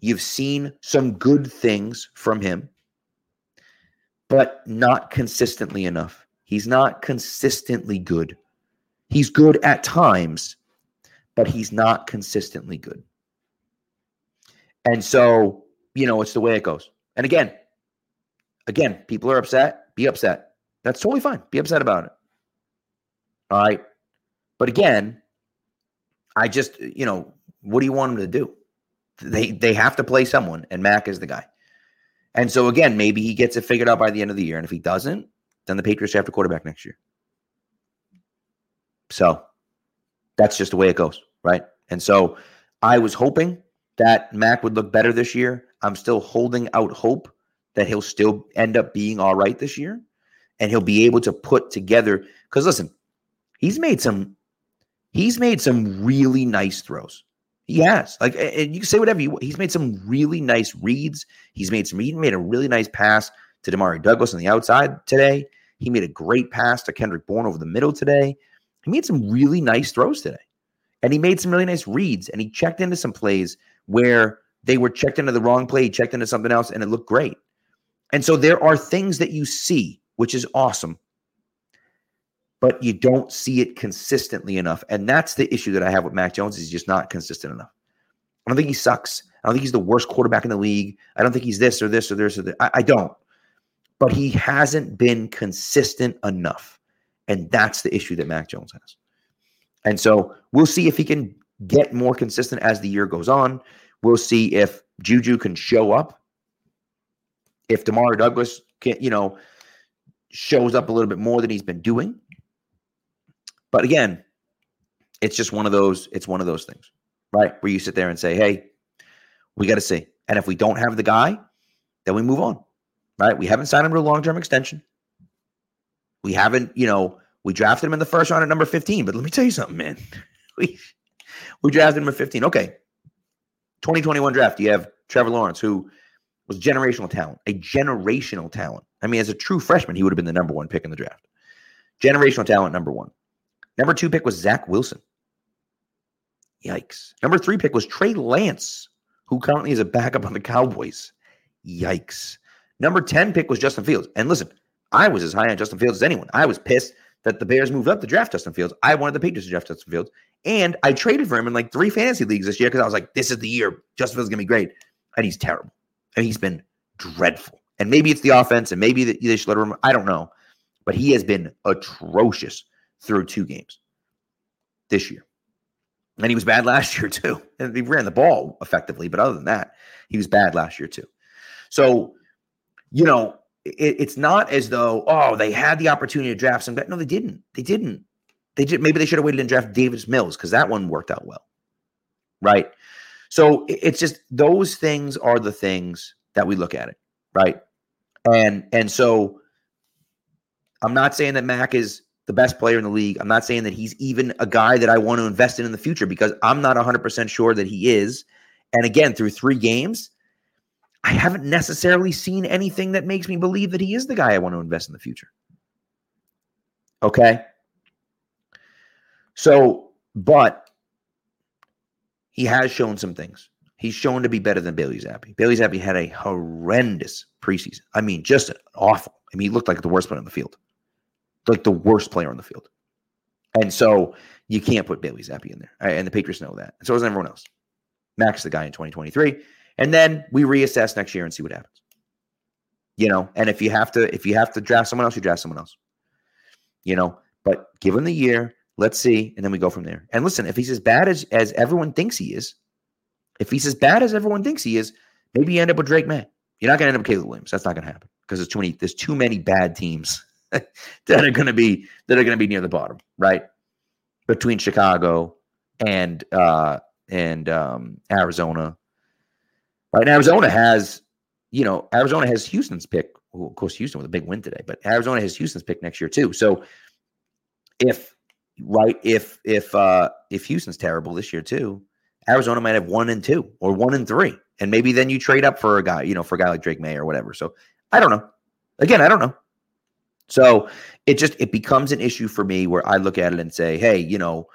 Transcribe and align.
you've 0.00 0.22
seen 0.22 0.72
some 0.80 1.12
good 1.12 1.50
things 1.52 2.08
from 2.14 2.40
him, 2.40 2.68
but 4.28 4.66
not 4.66 5.10
consistently 5.10 5.84
enough. 5.84 6.26
He's 6.44 6.66
not 6.66 7.02
consistently 7.02 7.98
good. 7.98 8.36
He's 9.10 9.28
good 9.28 9.62
at 9.64 9.82
times, 9.84 10.56
but 11.34 11.48
he's 11.48 11.72
not 11.72 12.06
consistently 12.06 12.78
good. 12.78 13.02
And 14.84 15.04
so, 15.04 15.64
you 15.94 16.06
know, 16.06 16.22
it's 16.22 16.32
the 16.32 16.40
way 16.40 16.56
it 16.56 16.62
goes. 16.62 16.90
And 17.16 17.26
again, 17.26 17.52
again, 18.66 18.94
people 19.08 19.30
are 19.30 19.36
upset. 19.36 19.94
Be 19.94 20.06
upset. 20.06 20.52
That's 20.84 21.00
totally 21.00 21.20
fine. 21.20 21.42
Be 21.50 21.58
upset 21.58 21.82
about 21.82 22.04
it. 22.04 22.12
All 23.50 23.62
right. 23.62 23.82
But 24.58 24.68
again, 24.68 25.20
I 26.36 26.48
just, 26.48 26.80
you 26.80 27.04
know, 27.04 27.34
what 27.62 27.80
do 27.80 27.86
you 27.86 27.92
want 27.92 28.12
him 28.12 28.18
to 28.18 28.26
do? 28.26 28.52
They 29.20 29.50
they 29.50 29.74
have 29.74 29.96
to 29.96 30.04
play 30.04 30.24
someone, 30.24 30.64
and 30.70 30.82
Mac 30.82 31.08
is 31.08 31.18
the 31.18 31.26
guy. 31.26 31.44
And 32.34 32.50
so 32.50 32.68
again, 32.68 32.96
maybe 32.96 33.22
he 33.22 33.34
gets 33.34 33.56
it 33.56 33.64
figured 33.64 33.88
out 33.88 33.98
by 33.98 34.10
the 34.10 34.22
end 34.22 34.30
of 34.30 34.36
the 34.36 34.44
year. 34.44 34.56
And 34.56 34.64
if 34.64 34.70
he 34.70 34.78
doesn't, 34.78 35.26
then 35.66 35.76
the 35.76 35.82
Patriots 35.82 36.14
have 36.14 36.24
to 36.24 36.32
quarterback 36.32 36.64
next 36.64 36.84
year. 36.84 36.96
So 39.10 39.42
that's 40.36 40.56
just 40.56 40.70
the 40.70 40.76
way 40.76 40.88
it 40.88 40.96
goes, 40.96 41.20
right? 41.42 41.62
And 41.90 42.02
so 42.02 42.36
I 42.82 42.98
was 42.98 43.14
hoping 43.14 43.62
that 43.98 44.32
Mac 44.32 44.62
would 44.62 44.74
look 44.74 44.92
better 44.92 45.12
this 45.12 45.34
year. 45.34 45.64
I'm 45.82 45.96
still 45.96 46.20
holding 46.20 46.68
out 46.72 46.92
hope 46.92 47.28
that 47.74 47.86
he'll 47.86 48.02
still 48.02 48.46
end 48.54 48.76
up 48.76 48.94
being 48.94 49.20
all 49.20 49.34
right 49.34 49.58
this 49.58 49.76
year 49.76 50.00
and 50.58 50.70
he'll 50.70 50.80
be 50.80 51.04
able 51.04 51.20
to 51.20 51.32
put 51.32 51.70
together 51.70 52.24
because 52.48 52.66
listen, 52.66 52.90
he's 53.58 53.78
made 53.78 54.00
some 54.00 54.36
he's 55.12 55.38
made 55.38 55.60
some 55.60 56.04
really 56.04 56.44
nice 56.44 56.82
throws. 56.82 57.24
He 57.66 57.78
has. 57.80 58.16
Like, 58.20 58.34
and 58.34 58.74
you 58.74 58.80
can 58.80 58.86
say 58.86 58.98
whatever 58.98 59.20
you. 59.20 59.38
He's 59.40 59.58
made 59.58 59.70
some 59.70 60.00
really 60.04 60.40
nice 60.40 60.74
reads. 60.74 61.24
He's 61.52 61.70
made 61.70 61.86
some. 61.86 62.00
He 62.00 62.12
made 62.12 62.32
a 62.32 62.38
really 62.38 62.66
nice 62.66 62.88
pass 62.88 63.30
to 63.62 63.70
Demario 63.70 64.02
Douglas 64.02 64.34
on 64.34 64.40
the 64.40 64.48
outside 64.48 65.06
today. 65.06 65.46
He 65.78 65.88
made 65.88 66.02
a 66.02 66.08
great 66.08 66.50
pass 66.50 66.82
to 66.82 66.92
Kendrick 66.92 67.26
Bourne 67.26 67.46
over 67.46 67.58
the 67.58 67.66
middle 67.66 67.92
today. 67.92 68.36
He 68.84 68.90
made 68.90 69.04
some 69.04 69.28
really 69.28 69.60
nice 69.60 69.92
throws 69.92 70.22
today, 70.22 70.38
and 71.02 71.12
he 71.12 71.18
made 71.18 71.40
some 71.40 71.50
really 71.50 71.64
nice 71.64 71.86
reads. 71.86 72.28
And 72.28 72.40
he 72.40 72.48
checked 72.50 72.80
into 72.80 72.96
some 72.96 73.12
plays 73.12 73.56
where 73.86 74.38
they 74.64 74.78
were 74.78 74.90
checked 74.90 75.18
into 75.18 75.32
the 75.32 75.40
wrong 75.40 75.66
play, 75.66 75.84
He 75.84 75.90
checked 75.90 76.14
into 76.14 76.26
something 76.26 76.52
else, 76.52 76.70
and 76.70 76.82
it 76.82 76.86
looked 76.86 77.08
great. 77.08 77.36
And 78.12 78.24
so 78.24 78.36
there 78.36 78.62
are 78.62 78.76
things 78.76 79.18
that 79.18 79.30
you 79.30 79.44
see, 79.44 80.00
which 80.16 80.34
is 80.34 80.46
awesome 80.54 80.98
but 82.60 82.82
you 82.82 82.92
don't 82.92 83.32
see 83.32 83.60
it 83.60 83.76
consistently 83.76 84.58
enough. 84.58 84.84
And 84.88 85.08
that's 85.08 85.34
the 85.34 85.52
issue 85.52 85.72
that 85.72 85.82
I 85.82 85.90
have 85.90 86.04
with 86.04 86.12
Mac 86.12 86.34
Jones. 86.34 86.56
He's 86.56 86.70
just 86.70 86.86
not 86.86 87.10
consistent 87.10 87.54
enough. 87.54 87.72
I 88.46 88.50
don't 88.50 88.56
think 88.56 88.68
he 88.68 88.74
sucks. 88.74 89.22
I 89.42 89.48
don't 89.48 89.54
think 89.54 89.62
he's 89.62 89.72
the 89.72 89.78
worst 89.78 90.08
quarterback 90.08 90.44
in 90.44 90.50
the 90.50 90.56
league. 90.56 90.98
I 91.16 91.22
don't 91.22 91.32
think 91.32 91.44
he's 91.44 91.58
this 91.58 91.80
or 91.80 91.88
this 91.88 92.12
or 92.12 92.14
this 92.14 92.38
or. 92.38 92.54
I, 92.60 92.70
I 92.74 92.82
don't. 92.82 93.12
But 93.98 94.12
he 94.12 94.30
hasn't 94.30 94.98
been 94.98 95.28
consistent 95.28 96.16
enough. 96.24 96.78
And 97.30 97.48
that's 97.52 97.82
the 97.82 97.94
issue 97.94 98.16
that 98.16 98.26
Mac 98.26 98.48
Jones 98.48 98.72
has. 98.72 98.96
And 99.84 100.00
so 100.00 100.34
we'll 100.50 100.66
see 100.66 100.88
if 100.88 100.96
he 100.96 101.04
can 101.04 101.32
get 101.68 101.94
more 101.94 102.12
consistent 102.12 102.60
as 102.60 102.80
the 102.80 102.88
year 102.88 103.06
goes 103.06 103.28
on. 103.28 103.60
We'll 104.02 104.16
see 104.16 104.52
if 104.56 104.82
Juju 105.00 105.38
can 105.38 105.54
show 105.54 105.92
up. 105.92 106.20
If 107.68 107.84
Demario 107.84 108.18
Douglas 108.18 108.60
can, 108.80 108.96
you 109.00 109.10
know, 109.10 109.38
shows 110.30 110.74
up 110.74 110.88
a 110.88 110.92
little 110.92 111.08
bit 111.08 111.18
more 111.18 111.40
than 111.40 111.50
he's 111.50 111.62
been 111.62 111.80
doing. 111.80 112.18
But 113.70 113.84
again, 113.84 114.24
it's 115.20 115.36
just 115.36 115.52
one 115.52 115.66
of 115.66 115.72
those, 115.72 116.08
it's 116.10 116.26
one 116.26 116.40
of 116.40 116.48
those 116.48 116.64
things, 116.64 116.90
right? 117.32 117.54
Where 117.62 117.70
you 117.70 117.78
sit 117.78 117.94
there 117.94 118.08
and 118.08 118.18
say, 118.18 118.34
hey, 118.34 118.64
we 119.56 119.68
got 119.68 119.76
to 119.76 119.80
see. 119.80 120.04
And 120.26 120.36
if 120.36 120.48
we 120.48 120.56
don't 120.56 120.78
have 120.80 120.96
the 120.96 121.04
guy, 121.04 121.38
then 122.06 122.16
we 122.16 122.22
move 122.22 122.40
on, 122.40 122.58
right? 123.20 123.38
We 123.38 123.46
haven't 123.46 123.66
signed 123.66 123.86
him 123.86 123.92
to 123.92 123.98
a 123.98 124.00
long 124.00 124.20
term 124.20 124.36
extension. 124.36 124.82
We 126.22 126.32
haven't, 126.32 126.76
you 126.76 126.86
know, 126.86 127.19
we 127.44 127.52
drafted 127.52 127.86
him 127.86 127.92
in 127.92 127.98
the 127.98 128.06
first 128.06 128.30
round 128.30 128.42
at 128.42 128.48
number 128.48 128.64
15. 128.64 129.04
But 129.04 129.14
let 129.14 129.24
me 129.24 129.30
tell 129.30 129.44
you 129.44 129.50
something, 129.50 129.76
man. 129.76 129.96
We, 130.58 130.78
we 131.62 131.70
drafted 131.70 132.02
him 132.02 132.08
at 132.08 132.16
15. 132.16 132.44
Okay. 132.44 132.74
2021 133.80 134.34
draft, 134.34 134.60
you 134.60 134.70
have 134.70 134.90
Trevor 135.08 135.30
Lawrence, 135.30 135.58
who 135.58 135.90
was 136.48 136.58
generational 136.58 137.08
talent, 137.08 137.38
a 137.46 137.54
generational 137.54 138.52
talent. 138.52 138.84
I 139.00 139.06
mean, 139.06 139.22
as 139.22 139.30
a 139.30 139.34
true 139.34 139.58
freshman, 139.58 139.96
he 139.96 140.02
would 140.02 140.12
have 140.12 140.16
been 140.16 140.26
the 140.26 140.34
number 140.34 140.52
one 140.52 140.68
pick 140.68 140.84
in 140.84 140.90
the 140.90 140.96
draft. 140.96 141.26
Generational 142.02 142.44
talent, 142.44 142.74
number 142.74 142.92
one. 142.92 143.10
Number 143.78 143.94
two 143.94 144.10
pick 144.10 144.26
was 144.26 144.36
Zach 144.36 144.68
Wilson. 144.68 145.00
Yikes. 146.66 147.14
Number 147.22 147.38
three 147.38 147.56
pick 147.56 147.72
was 147.72 147.86
Trey 147.86 148.12
Lance, 148.12 148.88
who 149.24 149.38
currently 149.38 149.70
is 149.70 149.78
a 149.78 149.84
backup 149.84 150.26
on 150.26 150.34
the 150.34 150.40
Cowboys. 150.40 151.12
Yikes. 151.66 152.36
Number 152.80 153.00
10 153.00 153.32
pick 153.32 153.48
was 153.48 153.58
Justin 153.58 153.84
Fields. 153.84 154.08
And 154.16 154.28
listen, 154.28 154.50
I 154.92 155.08
was 155.08 155.22
as 155.22 155.32
high 155.32 155.48
on 155.48 155.56
Justin 155.56 155.78
Fields 155.78 155.98
as 155.98 156.02
anyone. 156.02 156.28
I 156.34 156.46
was 156.46 156.58
pissed 156.58 156.92
that 157.24 157.38
the 157.38 157.46
Bears 157.46 157.70
moved 157.70 157.88
up 157.88 158.00
to 158.00 158.06
draft 158.06 158.32
Justin 158.32 158.52
Fields. 158.52 158.74
I 158.82 158.94
wanted 158.94 159.14
the 159.14 159.20
Patriots 159.20 159.46
to 159.46 159.50
draft 159.50 159.68
Justin 159.68 159.90
Fields. 159.90 160.10
And 160.44 160.76
I 160.82 160.92
traded 160.92 161.28
for 161.28 161.36
him 161.36 161.46
in 161.46 161.52
like 161.52 161.70
three 161.70 161.90
fantasy 161.90 162.24
leagues 162.24 162.46
this 162.46 162.58
year 162.58 162.70
because 162.70 162.80
I 162.80 162.84
was 162.84 162.94
like, 162.94 163.12
this 163.14 163.30
is 163.30 163.38
the 163.38 163.48
year 163.48 163.82
Justin 163.98 164.16
Fields 164.16 164.26
is 164.26 164.30
going 164.30 164.38
to 164.38 164.44
be 164.44 164.46
great. 164.46 164.70
And 165.16 165.24
he's 165.24 165.36
terrible. 165.36 165.72
And 166.16 166.24
he's 166.24 166.38
been 166.38 166.62
dreadful. 166.96 167.60
And 167.78 167.90
maybe 167.90 168.10
it's 168.10 168.22
the 168.22 168.30
offense 168.30 168.72
and 168.72 168.80
maybe 168.80 169.04
they 169.04 169.36
should 169.36 169.48
let 169.48 169.58
him. 169.58 169.74
I 169.82 169.92
don't 169.92 170.06
know. 170.06 170.30
But 170.86 170.94
he 170.94 171.12
has 171.12 171.22
been 171.22 171.52
atrocious 171.64 172.64
through 173.00 173.26
two 173.26 173.44
games 173.44 173.80
this 174.88 175.10
year. 175.10 175.24
And 176.18 176.30
he 176.30 176.34
was 176.34 176.44
bad 176.44 176.64
last 176.66 176.98
year 176.98 177.08
too. 177.08 177.42
And 177.58 177.74
he 177.74 177.82
ran 177.82 178.06
the 178.06 178.10
ball 178.10 178.56
effectively. 178.62 179.08
But 179.08 179.20
other 179.20 179.34
than 179.34 179.44
that, 179.44 179.72
he 180.08 180.16
was 180.16 180.26
bad 180.26 180.54
last 180.54 180.78
year 180.78 180.88
too. 180.88 181.06
So, 181.68 182.14
you 182.90 183.04
know, 183.04 183.39
it, 183.64 183.96
it's 183.98 184.16
not 184.16 184.50
as 184.50 184.68
though, 184.70 185.04
oh, 185.06 185.36
they 185.36 185.52
had 185.52 185.78
the 185.78 185.88
opportunity 185.88 186.30
to 186.30 186.36
draft 186.36 186.64
some 186.64 186.74
guy. 186.74 186.84
No, 186.88 186.96
they 186.96 187.04
didn't. 187.04 187.42
They 187.54 187.62
didn't. 187.62 188.04
They 188.56 188.64
did. 188.64 188.82
Maybe 188.82 188.98
they 188.98 189.06
should 189.06 189.18
have 189.18 189.24
waited 189.24 189.40
and 189.40 189.48
drafted 189.48 189.74
Davis 189.74 190.08
Mills 190.08 190.36
because 190.36 190.50
that 190.50 190.68
one 190.68 190.88
worked 190.88 191.10
out 191.10 191.26
well. 191.26 191.46
Right. 192.42 192.70
So 193.28 193.64
it's 193.68 194.00
just 194.00 194.20
those 194.30 194.74
things 194.74 195.16
are 195.16 195.38
the 195.38 195.52
things 195.52 196.14
that 196.34 196.46
we 196.46 196.56
look 196.56 196.74
at 196.74 196.88
it. 196.88 196.96
Right. 197.32 197.60
And 198.30 198.66
and 198.72 198.90
so 198.90 199.40
I'm 200.82 200.94
not 200.94 201.14
saying 201.14 201.34
that 201.34 201.44
Mac 201.44 201.74
is 201.74 202.02
the 202.26 202.32
best 202.32 202.58
player 202.58 202.78
in 202.78 202.84
the 202.84 202.90
league. 202.90 203.18
I'm 203.20 203.28
not 203.28 203.44
saying 203.44 203.64
that 203.64 203.72
he's 203.72 203.94
even 203.96 204.32
a 204.38 204.46
guy 204.46 204.78
that 204.78 204.88
I 204.88 204.98
want 204.98 205.20
to 205.20 205.26
invest 205.26 205.58
in 205.58 205.66
in 205.66 205.72
the 205.72 205.78
future 205.78 206.06
because 206.06 206.32
I'm 206.42 206.60
not 206.60 206.76
100% 206.76 207.28
sure 207.28 207.54
that 207.54 207.66
he 207.66 207.90
is. 207.90 208.24
And 208.72 208.84
again, 208.84 209.14
through 209.14 209.30
three 209.30 209.56
games, 209.56 210.10
I 211.04 211.12
haven't 211.12 211.44
necessarily 211.44 212.12
seen 212.12 212.44
anything 212.44 212.92
that 212.92 213.06
makes 213.06 213.28
me 213.28 213.36
believe 213.36 213.70
that 213.70 213.80
he 213.80 213.94
is 213.94 214.06
the 214.06 214.14
guy 214.14 214.34
I 214.34 214.38
want 214.38 214.54
to 214.54 214.60
invest 214.60 214.88
in 214.88 214.92
the 214.92 214.98
future. 214.98 215.28
Okay. 217.02 217.42
So, 219.34 219.90
but 220.14 220.68
he 222.32 222.44
has 222.44 222.70
shown 222.70 222.96
some 222.96 223.14
things. 223.14 223.48
He's 223.76 223.94
shown 223.94 224.22
to 224.22 224.28
be 224.28 224.38
better 224.38 224.60
than 224.60 224.74
Bailey 224.74 225.00
Zappe. 225.00 225.34
Bailey 225.36 225.56
Zappe 225.56 225.80
had 225.80 225.96
a 225.96 226.08
horrendous 226.08 227.24
preseason. 227.40 227.80
I 227.94 228.02
mean, 228.02 228.22
just 228.22 228.50
awful. 228.74 229.14
I 229.32 229.36
mean, 229.36 229.50
he 229.50 229.54
looked 229.54 229.68
like 229.68 229.80
the 229.80 229.88
worst 229.88 230.08
player 230.08 230.18
on 230.18 230.26
the 230.26 230.30
field, 230.30 230.58
like 231.48 231.64
the 231.64 231.70
worst 231.70 232.10
player 232.10 232.28
on 232.28 232.36
the 232.36 232.42
field. 232.42 232.68
And 233.60 233.72
so 233.72 234.14
you 234.48 234.60
can't 234.60 234.86
put 234.86 235.00
Bailey 235.00 235.22
Zappe 235.22 235.50
in 235.50 235.58
there. 235.58 235.72
And 235.80 236.06
the 236.06 236.10
Patriots 236.10 236.42
know 236.42 236.54
that. 236.56 236.74
And 236.78 236.86
so 236.86 236.92
does 236.92 237.02
everyone 237.02 237.26
else. 237.26 237.44
Mac's 238.18 238.42
the 238.42 238.50
guy 238.50 238.66
in 238.66 238.72
2023. 238.72 239.42
And 239.80 239.92
then 239.92 240.24
we 240.30 240.42
reassess 240.42 240.94
next 240.94 241.14
year 241.14 241.24
and 241.24 241.34
see 241.34 241.42
what 241.42 241.52
happens. 241.52 241.82
You 242.96 243.08
know, 243.08 243.28
and 243.34 243.48
if 243.48 243.62
you 243.62 243.70
have 243.70 243.90
to, 243.92 244.14
if 244.14 244.26
you 244.26 244.34
have 244.34 244.52
to 244.52 244.60
draft 244.60 244.88
someone 244.88 245.06
else, 245.06 245.16
you 245.16 245.22
draft 245.22 245.40
someone 245.40 245.58
else. 245.58 245.76
You 246.84 246.94
know, 246.96 247.18
but 247.44 247.66
give 247.80 247.94
him 247.94 248.04
the 248.04 248.12
year, 248.14 248.54
let's 248.76 248.98
see, 248.98 249.32
and 249.36 249.44
then 249.44 249.52
we 249.52 249.58
go 249.58 249.70
from 249.70 249.84
there. 249.84 250.06
And 250.12 250.22
listen, 250.22 250.46
if 250.46 250.54
he's 250.54 250.70
as 250.70 250.80
bad 250.80 251.08
as 251.08 251.24
as 251.32 251.52
everyone 251.52 251.94
thinks 251.94 252.18
he 252.18 252.34
is, 252.34 252.54
if 253.40 253.50
he's 253.50 253.66
as 253.66 253.74
bad 253.74 254.02
as 254.02 254.12
everyone 254.12 254.44
thinks 254.44 254.62
he 254.62 254.76
is, 254.76 254.92
maybe 255.34 255.54
you 255.54 255.62
end 255.62 255.70
up 255.70 255.78
with 255.78 255.86
Drake 255.86 256.06
Maye. 256.06 256.26
You're 256.58 256.70
not 256.70 256.78
going 256.78 256.88
to 256.88 256.94
end 256.94 256.96
up 256.96 257.00
with 257.00 257.06
Caleb 257.06 257.28
Williams. 257.28 257.50
That's 257.50 257.64
not 257.64 257.74
going 257.74 257.86
to 257.86 257.92
happen 257.92 258.08
because 258.22 258.38
there's 258.38 258.48
too 258.48 258.58
many. 258.58 258.72
There's 258.72 258.94
too 258.94 259.16
many 259.16 259.38
bad 259.38 259.74
teams 259.76 260.22
that 260.50 260.68
are 261.08 261.30
going 261.30 261.46
to 261.46 261.54
be 261.54 261.86
that 262.06 262.18
are 262.18 262.24
going 262.24 262.36
to 262.36 262.42
be 262.42 262.46
near 262.46 262.60
the 262.60 262.68
bottom, 262.68 262.98
right? 263.16 263.44
Between 264.28 264.58
Chicago 264.58 265.36
and 265.86 266.22
uh 266.32 266.80
and 267.08 267.48
um 267.48 267.98
Arizona 268.12 268.76
Right. 269.92 270.08
Arizona 270.08 270.48
has, 270.48 271.02
you 271.50 271.64
know, 271.64 271.88
Arizona 271.92 272.26
has 272.26 272.46
Houston's 272.46 272.86
pick. 272.86 273.12
Well, 273.32 273.48
of 273.48 273.56
course, 273.56 273.74
Houston 273.76 273.98
with 273.98 274.06
a 274.06 274.10
big 274.10 274.26
win 274.26 274.42
today, 274.42 274.60
but 274.66 274.78
Arizona 274.86 275.20
has 275.20 275.36
Houston's 275.36 275.62
pick 275.62 275.82
next 275.82 276.00
year 276.00 276.08
too. 276.08 276.32
So 276.32 276.64
if 277.80 278.14
right, 278.60 278.96
if 279.02 279.38
if 279.44 279.74
uh 279.74 280.10
if 280.30 280.46
Houston's 280.46 280.76
terrible 280.76 281.14
this 281.14 281.32
year 281.32 281.42
too, 281.42 281.82
Arizona 282.28 282.60
might 282.60 282.74
have 282.74 282.86
one 282.86 283.08
and 283.08 283.22
two 283.22 283.50
or 283.60 283.72
one 283.72 283.94
and 283.94 284.06
three. 284.06 284.36
And 284.60 284.70
maybe 284.70 284.92
then 284.92 285.10
you 285.10 285.18
trade 285.18 285.44
up 285.44 285.58
for 285.58 285.78
a 285.78 285.82
guy, 285.82 286.02
you 286.02 286.14
know, 286.14 286.22
for 286.22 286.34
a 286.34 286.38
guy 286.38 286.48
like 286.50 286.62
Drake 286.62 286.80
Maye 286.80 286.96
or 286.96 287.04
whatever. 287.04 287.32
So 287.32 287.54
I 287.92 288.00
don't 288.00 288.10
know. 288.10 288.28
Again, 288.78 289.00
I 289.00 289.08
don't 289.08 289.20
know. 289.20 289.34
So 290.28 290.68
it 291.06 291.18
just 291.18 291.34
it 291.40 291.50
becomes 291.50 291.92
an 291.92 292.00
issue 292.00 292.28
for 292.28 292.44
me 292.44 292.66
where 292.66 292.86
I 292.86 292.98
look 292.98 293.18
at 293.18 293.32
it 293.32 293.40
and 293.40 293.52
say, 293.52 293.78
hey, 293.78 293.98
you 293.98 294.18
know, 294.18 294.46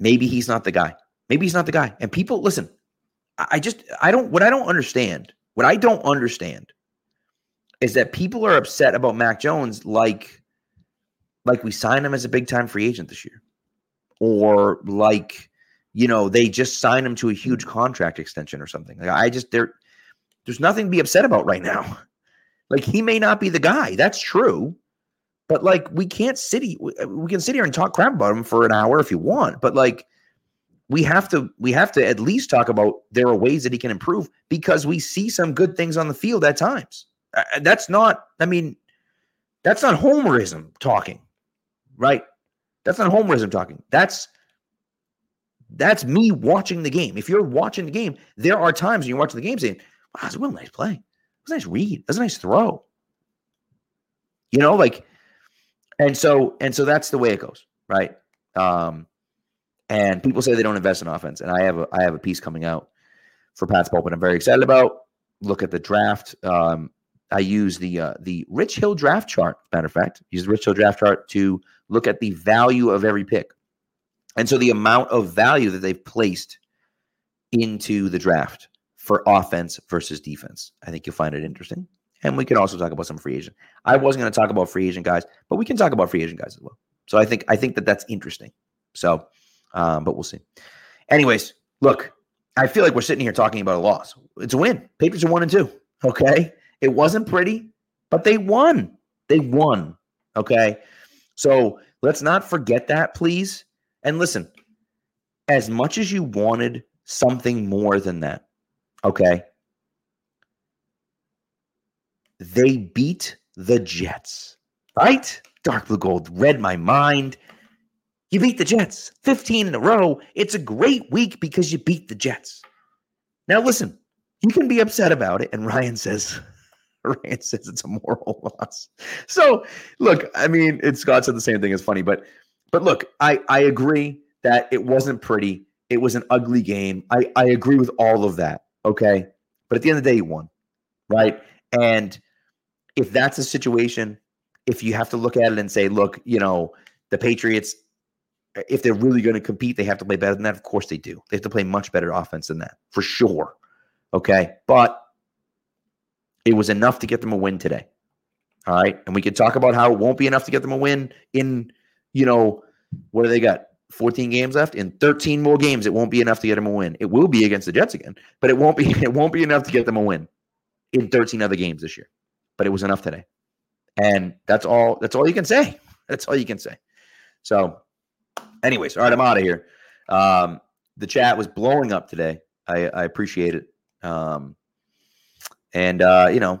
maybe 0.00 0.26
he's 0.26 0.48
not 0.48 0.64
the 0.64 0.72
guy. 0.72 0.94
Maybe 1.28 1.44
he's 1.44 1.54
not 1.54 1.66
the 1.66 1.72
guy. 1.72 1.94
And 2.00 2.10
people 2.10 2.40
listen, 2.40 2.70
I 3.38 3.60
just 3.60 3.84
I 4.00 4.10
don't 4.10 4.30
what 4.30 4.42
I 4.42 4.50
don't 4.50 4.68
understand. 4.68 5.32
What 5.54 5.66
I 5.66 5.76
don't 5.76 6.02
understand 6.04 6.72
is 7.80 7.94
that 7.94 8.12
people 8.12 8.46
are 8.46 8.56
upset 8.56 8.94
about 8.94 9.16
Mac 9.16 9.40
Jones 9.40 9.84
like 9.84 10.42
like 11.44 11.62
we 11.62 11.70
signed 11.70 12.04
him 12.04 12.14
as 12.14 12.24
a 12.24 12.28
big 12.28 12.46
time 12.46 12.66
free 12.66 12.86
agent 12.86 13.08
this 13.08 13.24
year. 13.24 13.42
Or 14.18 14.80
like, 14.84 15.50
you 15.92 16.08
know, 16.08 16.28
they 16.28 16.48
just 16.48 16.80
signed 16.80 17.06
him 17.06 17.14
to 17.16 17.28
a 17.30 17.34
huge 17.34 17.66
contract 17.66 18.18
extension 18.18 18.60
or 18.60 18.66
something. 18.66 18.98
Like 18.98 19.08
I 19.08 19.30
just 19.30 19.50
there 19.50 19.74
there's 20.44 20.60
nothing 20.60 20.86
to 20.86 20.90
be 20.90 21.00
upset 21.00 21.24
about 21.24 21.46
right 21.46 21.62
now. 21.62 21.98
Like 22.68 22.82
he 22.82 23.00
may 23.00 23.20
not 23.20 23.38
be 23.38 23.48
the 23.48 23.60
guy. 23.60 23.94
That's 23.94 24.20
true. 24.20 24.74
But 25.46 25.62
like 25.62 25.86
we 25.92 26.04
can't 26.04 26.36
sit 26.36 26.64
we 26.80 27.28
can 27.28 27.40
sit 27.40 27.54
here 27.54 27.62
and 27.62 27.72
talk 27.72 27.94
crap 27.94 28.14
about 28.14 28.36
him 28.36 28.42
for 28.42 28.66
an 28.66 28.72
hour 28.72 28.98
if 28.98 29.08
you 29.08 29.18
want, 29.18 29.60
but 29.60 29.76
like 29.76 30.04
we 30.88 31.02
have 31.02 31.28
to 31.30 31.50
we 31.58 31.72
have 31.72 31.90
to 31.92 32.06
at 32.06 32.20
least 32.20 32.50
talk 32.50 32.68
about 32.68 32.94
there 33.10 33.26
are 33.26 33.36
ways 33.36 33.64
that 33.64 33.72
he 33.72 33.78
can 33.78 33.90
improve 33.90 34.28
because 34.48 34.86
we 34.86 34.98
see 34.98 35.28
some 35.28 35.52
good 35.52 35.76
things 35.76 35.96
on 35.96 36.08
the 36.08 36.14
field 36.14 36.44
at 36.44 36.56
times. 36.56 37.06
Uh, 37.36 37.42
that's 37.60 37.88
not 37.88 38.26
I 38.40 38.46
mean 38.46 38.76
that's 39.64 39.82
not 39.82 39.98
homerism 39.98 40.70
talking. 40.78 41.20
Right? 41.96 42.22
That's 42.84 42.98
not 42.98 43.10
homerism 43.10 43.50
talking. 43.50 43.82
That's 43.90 44.28
that's 45.70 46.04
me 46.04 46.30
watching 46.30 46.84
the 46.84 46.90
game. 46.90 47.18
If 47.18 47.28
you're 47.28 47.42
watching 47.42 47.86
the 47.86 47.90
game, 47.90 48.16
there 48.36 48.58
are 48.58 48.72
times 48.72 49.04
when 49.04 49.08
you're 49.08 49.18
watching 49.18 49.40
the 49.40 49.46
game 49.46 49.58
saying, 49.58 49.78
"Wow, 50.14 50.20
that's 50.22 50.36
a 50.36 50.38
real 50.38 50.52
nice 50.52 50.70
play. 50.70 50.92
That's 50.92 51.50
a 51.50 51.54
nice 51.54 51.66
read. 51.66 52.04
That's 52.06 52.18
a 52.18 52.22
nice 52.22 52.38
throw." 52.38 52.84
You 54.52 54.60
know, 54.60 54.76
like, 54.76 55.04
and 55.98 56.16
so 56.16 56.56
and 56.60 56.72
so 56.72 56.84
that's 56.84 57.10
the 57.10 57.18
way 57.18 57.30
it 57.30 57.40
goes, 57.40 57.66
right? 57.88 58.16
Um, 58.54 59.08
and 59.88 60.22
people 60.22 60.42
say 60.42 60.54
they 60.54 60.62
don't 60.62 60.76
invest 60.76 61.02
in 61.02 61.08
offense, 61.08 61.40
and 61.40 61.50
I 61.50 61.62
have 61.62 61.78
a 61.78 61.88
I 61.92 62.02
have 62.02 62.14
a 62.14 62.18
piece 62.18 62.40
coming 62.40 62.64
out 62.64 62.88
for 63.54 63.66
Pat's 63.66 63.88
Pulpit. 63.88 64.12
I'm 64.12 64.20
very 64.20 64.36
excited 64.36 64.62
about. 64.62 64.98
Look 65.40 65.62
at 65.62 65.70
the 65.70 65.78
draft. 65.78 66.34
Um, 66.42 66.90
I 67.30 67.40
use 67.40 67.78
the 67.78 68.00
uh, 68.00 68.14
the 68.20 68.46
Rich 68.48 68.76
Hill 68.76 68.94
draft 68.94 69.28
chart. 69.28 69.58
Matter 69.72 69.86
of 69.86 69.92
fact, 69.92 70.22
use 70.30 70.44
the 70.44 70.50
Rich 70.50 70.64
Hill 70.64 70.74
draft 70.74 71.00
chart 71.00 71.28
to 71.30 71.60
look 71.88 72.06
at 72.06 72.20
the 72.20 72.32
value 72.32 72.90
of 72.90 73.04
every 73.04 73.24
pick, 73.24 73.50
and 74.36 74.48
so 74.48 74.58
the 74.58 74.70
amount 74.70 75.10
of 75.10 75.32
value 75.32 75.70
that 75.70 75.78
they've 75.78 76.04
placed 76.04 76.58
into 77.52 78.08
the 78.08 78.18
draft 78.18 78.68
for 78.96 79.22
offense 79.26 79.78
versus 79.88 80.20
defense. 80.20 80.72
I 80.84 80.90
think 80.90 81.06
you'll 81.06 81.14
find 81.14 81.34
it 81.34 81.44
interesting. 81.44 81.86
And 82.24 82.36
we 82.36 82.44
can 82.44 82.56
also 82.56 82.76
talk 82.76 82.90
about 82.90 83.06
some 83.06 83.18
free 83.18 83.36
agent. 83.36 83.54
I 83.84 83.96
wasn't 83.96 84.22
going 84.22 84.32
to 84.32 84.36
talk 84.36 84.50
about 84.50 84.68
free 84.68 84.88
agent 84.88 85.04
guys, 85.04 85.24
but 85.48 85.56
we 85.56 85.64
can 85.64 85.76
talk 85.76 85.92
about 85.92 86.10
free 86.10 86.22
agent 86.22 86.40
guys 86.40 86.56
as 86.56 86.60
well. 86.60 86.76
So 87.06 87.18
I 87.18 87.24
think 87.24 87.44
I 87.46 87.54
think 87.54 87.76
that 87.76 87.84
that's 87.84 88.04
interesting. 88.08 88.50
So 88.94 89.26
um, 89.76 90.02
but 90.02 90.16
we'll 90.16 90.24
see. 90.24 90.40
Anyways, 91.10 91.54
look, 91.80 92.12
I 92.56 92.66
feel 92.66 92.82
like 92.82 92.94
we're 92.94 93.02
sitting 93.02 93.22
here 93.22 93.32
talking 93.32 93.60
about 93.60 93.76
a 93.76 93.78
loss. 93.78 94.14
It's 94.38 94.54
a 94.54 94.58
win. 94.58 94.88
Patriots 94.98 95.24
are 95.24 95.30
one 95.30 95.42
and 95.42 95.50
two. 95.50 95.70
Okay. 96.02 96.52
It 96.80 96.88
wasn't 96.88 97.28
pretty, 97.28 97.70
but 98.10 98.24
they 98.24 98.38
won. 98.38 98.96
They 99.28 99.38
won. 99.38 99.96
Okay. 100.34 100.78
So 101.36 101.78
let's 102.02 102.22
not 102.22 102.48
forget 102.48 102.88
that, 102.88 103.14
please. 103.14 103.64
And 104.02 104.18
listen, 104.18 104.50
as 105.48 105.70
much 105.70 105.98
as 105.98 106.10
you 106.10 106.22
wanted 106.24 106.82
something 107.04 107.68
more 107.68 108.00
than 108.00 108.20
that, 108.20 108.46
okay, 109.04 109.42
they 112.40 112.78
beat 112.78 113.36
the 113.56 113.78
Jets, 113.78 114.56
right? 114.98 115.40
Dark 115.64 115.88
blue 115.88 115.98
gold 115.98 116.28
read 116.32 116.60
my 116.60 116.76
mind. 116.76 117.36
You 118.30 118.40
beat 118.40 118.58
the 118.58 118.64
Jets 118.64 119.12
15 119.22 119.68
in 119.68 119.74
a 119.74 119.78
row. 119.78 120.20
It's 120.34 120.54
a 120.54 120.58
great 120.58 121.10
week 121.10 121.40
because 121.40 121.72
you 121.72 121.78
beat 121.78 122.08
the 122.08 122.14
Jets. 122.14 122.60
Now, 123.48 123.60
listen, 123.60 123.98
you 124.42 124.52
can 124.52 124.68
be 124.68 124.80
upset 124.80 125.12
about 125.12 125.42
it. 125.42 125.50
And 125.52 125.66
Ryan 125.66 125.96
says, 125.96 126.40
Ryan 127.04 127.40
says 127.40 127.68
it's 127.68 127.84
a 127.84 127.88
moral 127.88 128.52
loss. 128.60 128.88
So, 129.26 129.64
look, 130.00 130.28
I 130.34 130.48
mean, 130.48 130.80
it's 130.82 131.00
Scott 131.00 131.24
said 131.24 131.36
the 131.36 131.40
same 131.40 131.60
thing. 131.60 131.72
It's 131.72 131.82
funny, 131.82 132.02
but 132.02 132.24
but 132.72 132.82
look, 132.82 133.04
I 133.20 133.40
I 133.48 133.60
agree 133.60 134.20
that 134.42 134.68
it 134.72 134.84
wasn't 134.84 135.22
pretty. 135.22 135.66
It 135.88 135.98
was 135.98 136.16
an 136.16 136.24
ugly 136.30 136.62
game. 136.62 137.04
I 137.10 137.30
I 137.36 137.46
agree 137.46 137.76
with 137.76 137.90
all 137.98 138.24
of 138.24 138.36
that. 138.36 138.64
Okay, 138.84 139.26
but 139.68 139.76
at 139.76 139.82
the 139.82 139.90
end 139.90 139.98
of 139.98 140.04
the 140.04 140.10
day, 140.10 140.16
you 140.16 140.24
won, 140.24 140.48
right? 141.08 141.40
And 141.78 142.18
if 142.96 143.12
that's 143.12 143.38
a 143.38 143.44
situation, 143.44 144.18
if 144.66 144.82
you 144.82 144.94
have 144.94 145.10
to 145.10 145.16
look 145.16 145.36
at 145.36 145.52
it 145.52 145.58
and 145.58 145.70
say, 145.70 145.88
look, 145.88 146.20
you 146.24 146.40
know, 146.40 146.74
the 147.10 147.18
Patriots 147.18 147.74
if 148.68 148.82
they're 148.82 148.94
really 148.94 149.20
going 149.20 149.34
to 149.34 149.40
compete, 149.40 149.76
they 149.76 149.84
have 149.84 149.98
to 149.98 150.04
play 150.04 150.16
better 150.16 150.34
than 150.34 150.44
that. 150.44 150.54
Of 150.54 150.62
course 150.62 150.86
they 150.86 150.98
do. 150.98 151.22
They 151.30 151.36
have 151.36 151.42
to 151.42 151.50
play 151.50 151.64
much 151.64 151.92
better 151.92 152.10
offense 152.12 152.48
than 152.48 152.58
that, 152.58 152.76
for 152.90 153.02
sure. 153.02 153.54
Okay. 154.14 154.54
But 154.66 155.02
it 156.44 156.54
was 156.54 156.70
enough 156.70 156.98
to 157.00 157.06
get 157.06 157.20
them 157.20 157.32
a 157.32 157.36
win 157.36 157.58
today. 157.58 157.86
All 158.66 158.74
right. 158.74 158.98
And 159.06 159.14
we 159.14 159.22
can 159.22 159.34
talk 159.34 159.56
about 159.56 159.74
how 159.74 159.92
it 159.92 159.98
won't 159.98 160.18
be 160.18 160.26
enough 160.26 160.44
to 160.44 160.50
get 160.50 160.62
them 160.62 160.72
a 160.72 160.76
win 160.76 161.12
in, 161.32 161.72
you 162.12 162.26
know, 162.26 162.62
what 163.10 163.24
do 163.24 163.28
they 163.28 163.40
got? 163.40 163.66
14 163.92 164.30
games 164.30 164.56
left. 164.56 164.74
In 164.74 164.90
13 164.92 165.42
more 165.42 165.56
games, 165.56 165.86
it 165.86 165.92
won't 165.92 166.10
be 166.10 166.20
enough 166.20 166.40
to 166.40 166.46
get 166.46 166.56
them 166.56 166.66
a 166.66 166.70
win. 166.70 166.96
It 166.98 167.06
will 167.06 167.28
be 167.28 167.44
against 167.44 167.66
the 167.66 167.72
Jets 167.72 167.94
again, 167.94 168.16
but 168.40 168.50
it 168.50 168.58
won't 168.58 168.76
be 168.76 168.90
it 169.02 169.12
won't 169.12 169.32
be 169.32 169.42
enough 169.42 169.62
to 169.64 169.72
get 169.72 169.86
them 169.86 169.96
a 169.96 170.02
win 170.02 170.28
in 170.92 171.08
13 171.08 171.42
other 171.42 171.56
games 171.56 171.82
this 171.82 171.96
year. 171.96 172.08
But 172.56 172.66
it 172.66 172.70
was 172.70 172.82
enough 172.82 173.02
today. 173.02 173.24
And 173.96 174.34
that's 174.46 174.66
all 174.66 174.98
that's 175.00 175.14
all 175.14 175.28
you 175.28 175.34
can 175.34 175.44
say. 175.44 175.78
That's 176.08 176.26
all 176.26 176.36
you 176.36 176.44
can 176.44 176.58
say. 176.58 176.76
So, 177.42 177.80
anyways, 178.66 178.96
all 178.96 179.04
right, 179.04 179.12
I'm 179.12 179.20
out 179.20 179.38
of 179.38 179.42
here. 179.42 179.66
Um, 180.08 180.60
the 180.96 181.06
chat 181.06 181.36
was 181.36 181.46
blowing 181.46 181.92
up 181.92 182.08
today. 182.08 182.40
I, 182.66 182.88
I 182.88 183.04
appreciate 183.04 183.54
it. 183.54 183.66
Um, 184.02 184.56
and 185.72 186.02
uh, 186.02 186.28
you 186.32 186.40
know, 186.40 186.60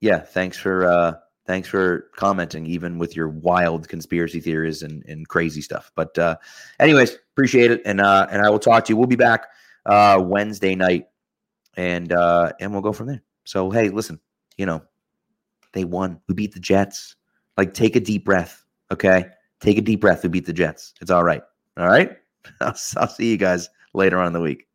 yeah, 0.00 0.18
thanks 0.18 0.56
for 0.56 0.86
uh, 0.86 1.14
thanks 1.46 1.68
for 1.68 2.10
commenting, 2.16 2.66
even 2.66 2.98
with 2.98 3.16
your 3.16 3.28
wild 3.28 3.88
conspiracy 3.88 4.40
theories 4.40 4.82
and, 4.82 5.04
and 5.06 5.28
crazy 5.28 5.60
stuff. 5.60 5.90
But 5.94 6.16
uh, 6.18 6.36
anyways, 6.80 7.16
appreciate 7.32 7.70
it, 7.70 7.82
and 7.84 8.00
uh, 8.00 8.26
and 8.30 8.42
I 8.42 8.50
will 8.50 8.58
talk 8.58 8.84
to 8.84 8.92
you. 8.92 8.96
We'll 8.96 9.06
be 9.06 9.16
back 9.16 9.46
uh, 9.86 10.20
Wednesday 10.24 10.74
night, 10.74 11.08
and 11.76 12.12
uh, 12.12 12.52
and 12.60 12.72
we'll 12.72 12.82
go 12.82 12.92
from 12.92 13.08
there. 13.08 13.22
So 13.44 13.70
hey, 13.70 13.88
listen, 13.90 14.20
you 14.56 14.66
know, 14.66 14.82
they 15.72 15.84
won. 15.84 16.20
We 16.28 16.34
beat 16.34 16.54
the 16.54 16.60
Jets. 16.60 17.16
Like, 17.58 17.74
take 17.74 17.96
a 17.96 18.00
deep 18.00 18.24
breath. 18.24 18.64
Okay. 18.90 19.26
Take 19.62 19.78
a 19.78 19.80
deep 19.80 20.00
breath. 20.00 20.24
We 20.24 20.28
beat 20.28 20.46
the 20.46 20.52
Jets. 20.52 20.92
It's 21.00 21.10
all 21.10 21.24
right. 21.24 21.42
All 21.78 21.86
right. 21.86 22.16
I'll, 22.60 22.74
I'll 22.96 23.08
see 23.08 23.30
you 23.30 23.36
guys 23.36 23.68
later 23.94 24.18
on 24.18 24.26
in 24.26 24.32
the 24.32 24.40
week. 24.40 24.66